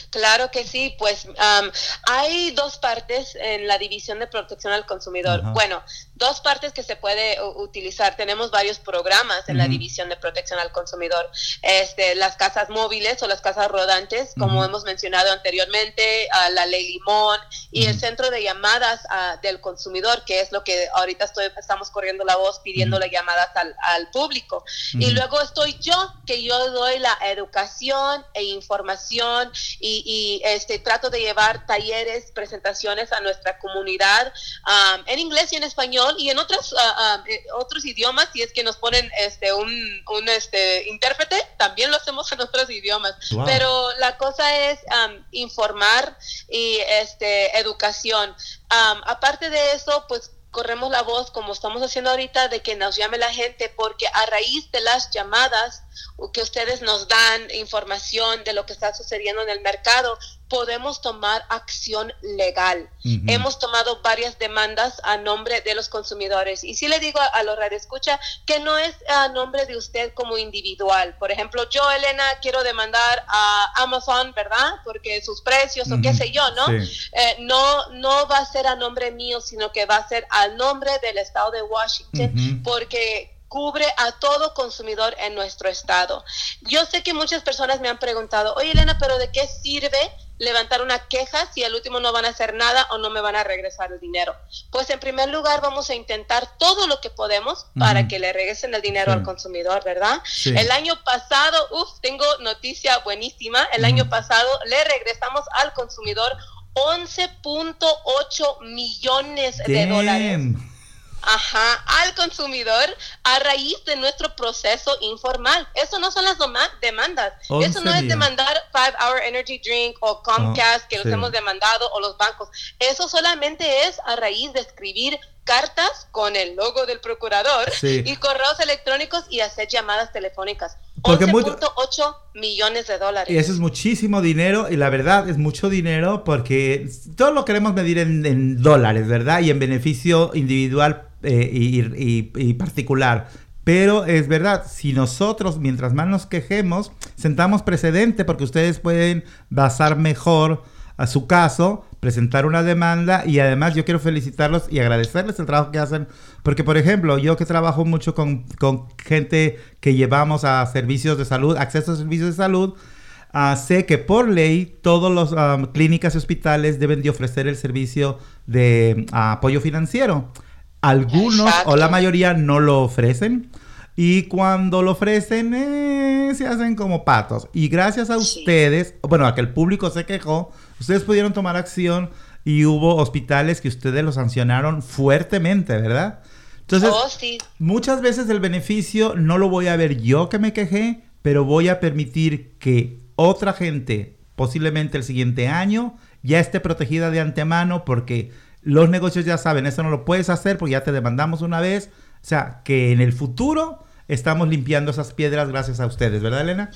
[0.09, 1.71] Claro que sí, pues am,
[2.03, 5.41] hay dos partes en la división de protección al consumidor.
[5.53, 5.83] Bueno,
[6.15, 8.15] dos partes que se puede utilizar.
[8.15, 11.29] Tenemos varios programas en la división de protección al consumidor.
[11.61, 16.93] Este, las casas móviles o las casas rodantes, como hemos mencionado anteriormente, a la ley
[16.93, 17.39] limón
[17.71, 19.01] y el centro de llamadas
[19.41, 23.75] del consumidor, que es lo que ahorita estoy, estamos corriendo la voz las llamadas al,
[23.81, 24.63] al público.
[24.93, 31.09] Y luego estoy yo, que yo doy la educación e información y, y, este, trato
[31.09, 34.33] de llevar talleres, presentaciones a nuestra comunidad
[34.65, 38.51] um, en inglés y en español y en otros, ah, eh, otros idiomas, si es
[38.53, 39.71] que nos ponen este, un,
[40.09, 43.15] un este, intérprete, también lo hacemos en otros idiomas.
[43.31, 43.45] Wow.
[43.45, 46.17] Pero la cosa es um, informar
[46.49, 48.29] y este, educación.
[48.71, 52.95] Um, aparte de eso, pues corremos la voz, como estamos haciendo ahorita, de que nos
[52.95, 55.83] llame la gente, porque a raíz de las llamadas
[56.33, 60.17] que ustedes nos dan información de lo que está sucediendo en el mercado,
[60.49, 62.89] podemos tomar acción legal.
[63.27, 66.63] Hemos tomado varias demandas a nombre de los consumidores.
[66.63, 70.37] Y sí le digo a, los radioescucha que no es a nombre de usted como
[70.37, 71.15] individual.
[71.17, 74.75] Por ejemplo, yo, Elena, quiero demandar a Amazon, ¿verdad?
[74.83, 76.67] Porque sus precios o qué sé yo, ¿no?
[76.67, 77.09] Sí.
[77.13, 80.49] Eh, no, no va a ser a nombre mío, sino que va a ser a
[80.49, 86.23] nombre del estado de Washington, porque cubre a todo consumidor en nuestro estado.
[86.61, 90.81] Yo sé que muchas personas me han preguntado, oye Elena, pero ¿de qué sirve levantar
[90.81, 93.43] una queja si al último no van a hacer nada o no me van a
[93.43, 94.35] regresar el dinero?
[94.71, 98.73] Pues en primer lugar vamos a intentar todo lo que podemos para que le regresen
[98.73, 100.21] el dinero al consumidor, ¿verdad?
[100.25, 100.53] Sí.
[100.57, 106.35] El año pasado, uff, tengo noticia buenísima, el año pasado le regresamos al consumidor
[106.73, 110.39] 11.8 millones de dólares.
[111.29, 112.85] Ajá, al consumidor
[113.23, 115.67] a raíz de nuestro proceso informal.
[115.75, 116.37] Eso no son las
[116.81, 117.33] demandas.
[117.61, 121.11] Eso no es demandar Five Hour Energy Drink o Comcast que los sí.
[121.11, 122.47] hemos demandado o los bancos.
[122.79, 128.03] Eso solamente es a raíz de escribir cartas con el logo del procurador Sí.
[128.05, 130.77] y correos electrónicos y hacer llamadas telefónicas.
[131.01, 133.33] Porque muy- 11.8 millones de dólares.
[133.33, 137.73] Y eso es muchísimo dinero y la verdad es mucho dinero porque todo lo queremos
[137.73, 139.39] medir en, en dólares, ¿verdad?
[139.41, 143.27] Y en beneficio individual eh, y, y- y particular.
[143.63, 149.97] Pero es verdad, si nosotros, mientras más nos quejemos, sentamos precedente porque ustedes pueden basar
[149.97, 150.63] mejor
[150.95, 155.71] a su caso, presentar una demanda y además yo quiero felicitarlos y agradecerles el trabajo
[155.71, 156.07] que hacen.
[156.43, 161.25] Porque, por ejemplo, yo que trabajo mucho con, con gente que llevamos a servicios de
[161.25, 162.73] salud, acceso a servicios de salud,
[163.33, 168.17] ah, sé que por ley todas las clínicas y hospitales deben de ofrecer el servicio
[168.47, 170.31] de ah, apoyo financiero.
[170.81, 171.71] Algunos Exacto.
[171.71, 173.49] o la mayoría no lo ofrecen.
[173.95, 177.47] Y cuando lo ofrecen, eh, se hacen como patos.
[177.53, 178.39] Y gracias a Sí.
[178.41, 182.11] ustedes, bueno, a que el público se quejó, ustedes pudieron tomar acción
[182.45, 186.19] y hubo hospitales que ustedes lo sancionaron fuertemente, ¿verdad?
[186.61, 187.39] Entonces, oh, sí.
[187.59, 191.69] muchas veces el beneficio no lo voy a ver yo que me quejé, pero voy
[191.69, 198.31] a permitir que otra gente, posiblemente el siguiente año, ya esté protegida de antemano porque
[198.61, 201.89] los negocios ya saben, eso no lo puedes hacer porque ya te demandamos una vez.
[202.15, 206.71] O sea, que en el futuro estamos limpiando esas piedras gracias a ustedes, ¿verdad, Elena?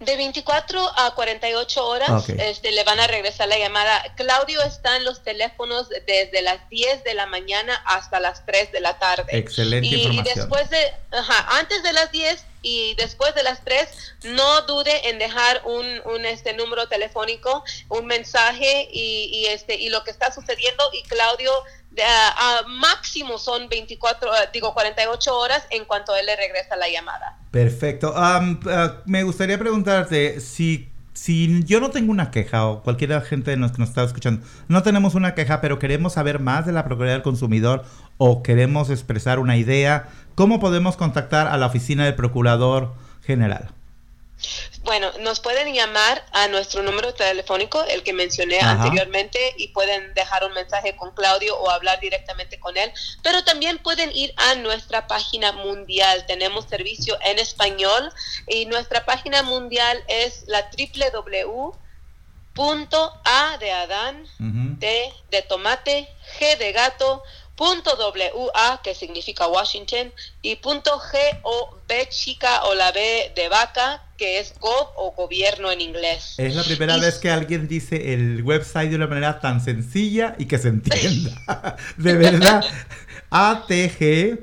[0.00, 4.00] De 24 a 48 horas este, le van a regresar la llamada.
[4.16, 8.80] Claudio está en los teléfonos desde las 10 de la mañana hasta las 3 de
[8.80, 9.36] la tarde.
[9.36, 10.78] Excelente y, después de,
[11.10, 13.88] ajá, antes de las 10 y después de las 3,
[14.34, 20.04] no dude en dejar un, un, este número telefónico, un mensaje y, este y lo
[20.04, 21.52] que está sucediendo y Claudio
[22.04, 27.38] a, máximo son 24, eh, digo 48 horas en cuanto él le regresa la llamada.
[27.50, 28.14] Perfecto.
[28.16, 30.88] Eh, me gustaría preguntarte si
[31.18, 34.84] si yo no tengo una queja o cualquier gente nos, que nos está escuchando, no
[34.84, 37.84] tenemos una queja, pero queremos saber más de la Procuraduría del Consumidor
[38.18, 43.70] o queremos expresar una idea, ¿cómo podemos contactar a la oficina del Procurador General?
[44.82, 50.44] Bueno, nos pueden llamar a nuestro número telefónico, el que mencioné anteriormente, y pueden dejar
[50.44, 55.06] un mensaje con Claudio o hablar directamente con él, pero también pueden ir a nuestra
[55.06, 56.24] página mundial.
[56.26, 58.12] Tenemos servicio en español
[58.46, 61.76] y nuestra página mundial es la www.a
[63.58, 66.08] de Adán, D de tomate,
[66.38, 67.22] G de gato,
[67.56, 70.12] punto WA, que significa Washington,
[70.42, 75.12] y punto G o B chica o la B de vaca, que es gov o
[75.12, 76.34] gobierno en inglés.
[76.36, 80.46] Es la primera vez que alguien dice el website de una manera tan sencilla y
[80.46, 81.76] que se entienda.
[81.96, 82.64] de verdad.
[83.30, 84.42] ATG.WA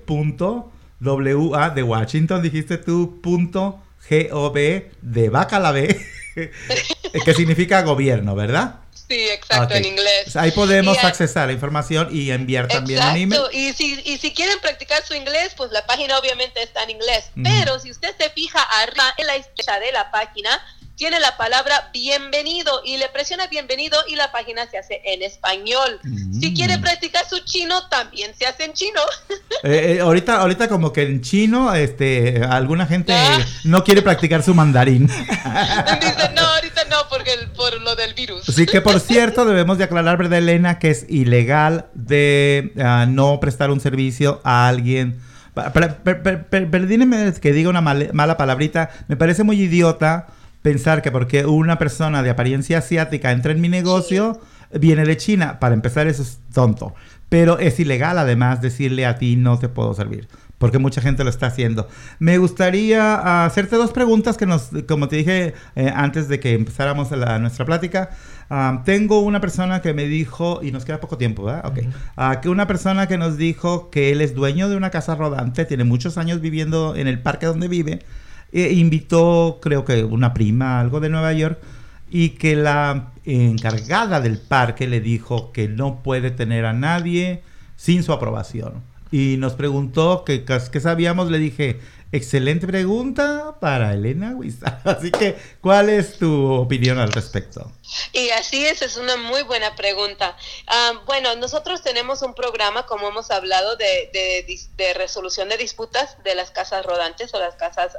[1.69, 5.99] de Washington, dijiste tú, punto G-O-B de vaca la B,
[7.25, 8.84] que significa gobierno, ¿verdad?
[9.07, 10.35] Sí, exacto, en inglés.
[10.35, 13.41] Ahí podemos accesar la información y enviar también un email.
[13.51, 17.31] Y si, y si quieren practicar su inglés, pues la página obviamente está en inglés.
[17.43, 20.49] Pero si usted se fija arriba en la izquierda de la página,
[20.95, 25.99] tiene la palabra bienvenido y le presiona bienvenido y la página se hace en español.
[26.03, 26.55] Si mm.
[26.55, 29.01] quiere practicar su chino, también se hace en chino.
[29.63, 33.39] Eh, eh, ahorita, ahorita como que en chino, este, alguna gente ah.
[33.63, 35.07] no quiere practicar su mandarín.
[35.07, 38.43] Dice, no, ahorita no, porque por lo del virus.
[38.45, 40.77] Sí, que por cierto, debemos de aclarar, ¿verdad, Elena?
[40.77, 45.19] Que es ilegal de ah, no prestar un servicio a alguien.
[45.53, 48.91] Perdóneme que diga una mala palabrita.
[49.07, 50.27] Me parece muy idiota
[50.65, 54.41] pensar que porque una persona de apariencia asiática entra en mi negocio,
[54.73, 55.59] viene de China.
[55.59, 56.95] Para empezar, eso es tonto.
[57.29, 60.27] Pero es ilegal además decirle a ti no te puedo servir.
[60.57, 61.87] Porque mucha gente lo está haciendo.
[62.17, 67.11] Me gustaría hacerte dos preguntas que nos, como te dije eh, antes de que empezáramos
[67.11, 68.09] la, nuestra plática.
[68.49, 71.67] Ah, tengo una persona que me dijo, y nos queda poco tiempo, ¿verdad?
[71.67, 71.81] Ok.
[72.17, 75.63] Ah, que una persona que nos dijo que él es dueño de una casa rodante,
[75.65, 77.99] tiene muchos años viviendo en el parque donde vive
[78.51, 81.59] eh, invitó, creo que una prima, algo de Nueva York,
[82.09, 87.43] y que la encargada del parque le dijo que no puede tener a nadie
[87.75, 88.83] sin su aprobación.
[89.11, 90.43] Y nos preguntó qué
[90.79, 91.79] sabíamos, le dije,
[92.11, 94.81] excelente pregunta para Elena Huizar.
[94.85, 97.71] Así que, ¿cuál es tu opinión al respecto?
[98.13, 100.35] Y así es, es una muy buena pregunta.
[100.67, 106.35] Ah, bueno, nosotros tenemos un programa, como hemos hablado, de, de, resolución de disputas de
[106.35, 107.95] las casas rodantes o las casas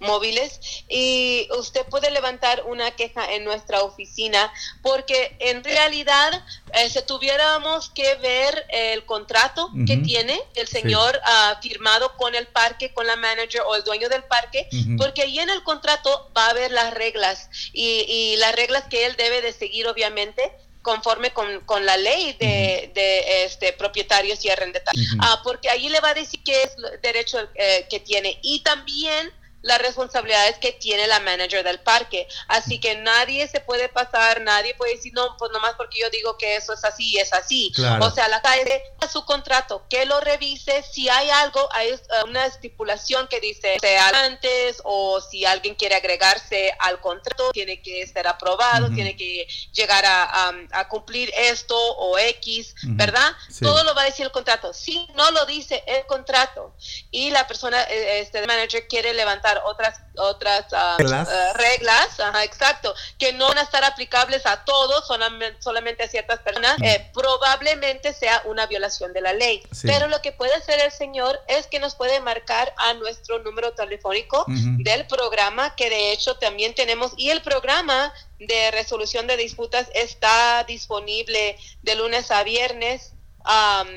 [0.00, 0.84] móviles.
[0.88, 6.44] Y usted puede levantar una queja en nuestra oficina porque en realidad,
[6.74, 12.46] eh, si tuviéramos que ver el contrato que tiene el señor ah, firmado con el
[12.46, 14.68] parque, con la manager o el dueño del parque,
[14.98, 19.06] porque ahí en el contrato va a haber las reglas y, y las reglas que
[19.06, 20.52] él debe de seguir obviamente
[20.84, 25.98] conforme con, con la ley de, de, este, propietarios y arrendatarios, ah, porque allí le
[26.00, 28.38] va a decir qué es el derecho eh, que tiene.
[28.42, 29.32] Y también
[29.64, 32.28] las responsabilidades que tiene la manager del parque.
[32.48, 36.36] Así que nadie se puede pasar, nadie puede decir, no, pues nomás porque yo digo
[36.36, 37.72] que eso es así, es así.
[38.00, 42.46] O sea, la calle su contrato, que lo revise, si hay algo, hay eh, una
[42.46, 48.26] estipulación que dice sea antes o si alguien quiere agregarse al contrato, tiene que ser
[48.26, 53.32] aprobado, tiene que llegar a, a, cumplir esto o X, ¿verdad?
[53.60, 54.72] Todo lo va a decir el contrato.
[54.72, 56.74] Si no lo dice el contrato
[57.10, 63.32] y la persona, eh, este manager quiere levantar otras otras ah, eh, reglas, exacto, que
[63.32, 68.42] no van a estar aplicables a todos, solamente, solamente a ciertas personas, eh, probablemente sea
[68.44, 69.62] una violación de la ley.
[69.82, 73.72] Pero lo que puede hacer el señor es que nos puede marcar a nuestro número
[73.72, 79.88] telefónico del programa, que de hecho también tenemos, y el programa de resolución de disputas
[79.94, 83.12] está disponible de lunes a viernes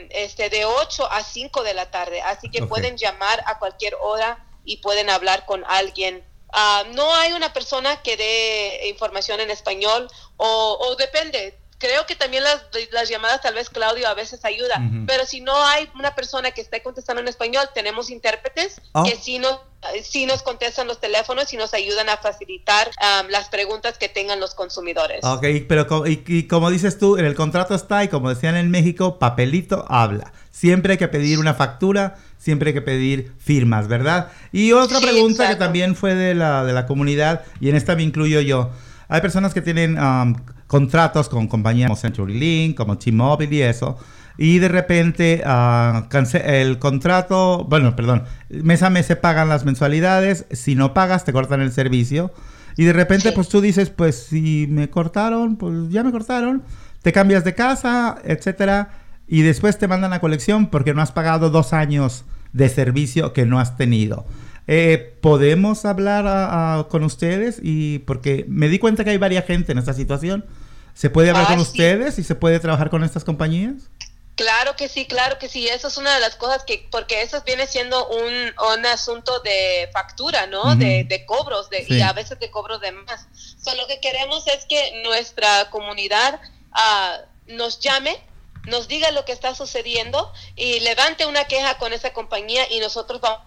[0.10, 2.22] este, de 8 a 5 de la tarde.
[2.22, 6.24] Así que pueden llamar a cualquier hora y pueden hablar con alguien.
[6.54, 10.08] Ah, no hay una persona que dé información en español
[10.38, 14.82] o, o depende, creo que también las, las, llamadas, tal vez Claudio a veces ayuda,
[15.06, 19.04] pero si no hay una persona que esté contestando en español, tenemos intérpretes oh.
[19.04, 19.60] que sí nos,
[20.04, 24.40] sí nos contestan los teléfonos y nos ayudan a facilitar um, las preguntas que tengan
[24.40, 25.24] los consumidores.
[25.24, 29.20] Ok, pero y, como dices tú, en el contrato está, y como decían en México,
[29.20, 30.34] papelito habla.
[30.52, 34.30] Siempre hay que pedir una factura, siempre hay que pedir firmas, ¿verdad?
[34.52, 38.04] Y otra pregunta que también fue de la, de la comunidad, y en esta me
[38.04, 38.72] incluyo yo.
[39.10, 40.36] Hay personas que tienen um,
[40.68, 43.98] contratos con compañías como CenturyLink, como T-Mobile y eso.
[44.38, 46.04] Y de repente uh,
[46.44, 50.46] el contrato, bueno, perdón, mes a mes se pagan las mensualidades.
[50.52, 52.32] Si no pagas, te cortan el servicio.
[52.76, 56.62] Y de repente, pues tú dices, pues si me cortaron, pues ya me cortaron.
[57.02, 59.07] Te cambias de casa, etcétera.
[59.28, 62.24] Y después te mandan a colección porque no has pagado dos años
[62.54, 64.26] de servicio que no has tenido.
[64.68, 67.60] Eh, ¿Podemos hablar con ustedes?
[67.62, 70.46] Y porque me di cuenta que hay varias gente en esta situación.
[70.94, 73.90] ¿Se puede hablar ah, con ustedes y se puede trabajar con estas compañías?
[74.36, 75.68] Claro que sí, claro que sí.
[75.68, 78.34] Eso es una de las cosas que, porque eso viene siendo un,
[78.78, 80.76] un asunto de factura, ¿no?
[80.76, 83.28] de, cobros, de, y a veces de cobros de más.
[83.64, 86.40] Solo lo que queremos es que nuestra comunidad
[86.72, 87.18] ah,
[87.48, 88.16] nos llame,
[88.68, 93.22] nos diga lo que está sucediendo y levante una queja con esa compañía y nosotros
[93.22, 93.40] vamos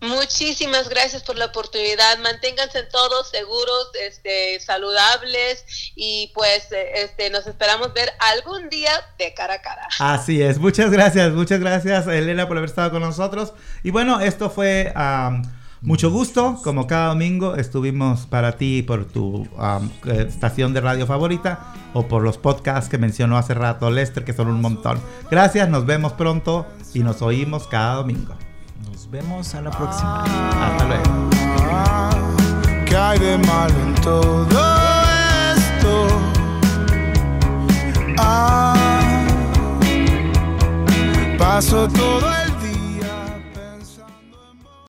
[0.00, 2.18] Muchísimas gracias por la oportunidad.
[2.18, 5.64] Manténganse todos seguros, este, saludables
[5.96, 9.88] y pues eh, este, nos esperamos ver algún día de cara a cara.
[9.98, 10.58] Así es.
[10.58, 13.54] Muchas gracias, muchas gracias Elena por haber estado con nosotros.
[13.82, 14.92] Y bueno, esto fue
[15.80, 16.60] mucho gusto.
[16.62, 19.48] Como cada domingo estuvimos para ti por tu
[20.06, 24.32] eh, estación de radio favorita o por los podcasts que mencionó hace rato Lester, que
[24.32, 25.00] son un montón.
[25.28, 28.36] Gracias, nos vemos pronto y nos oímos cada domingo.
[29.10, 30.22] Nos vemos a la próxima.
[30.22, 31.30] Hasta luego.
[32.84, 34.44] ¿Qué hay de mal en todo
[35.56, 36.08] esto?
[38.18, 38.74] Ah,
[41.38, 42.37] paso todo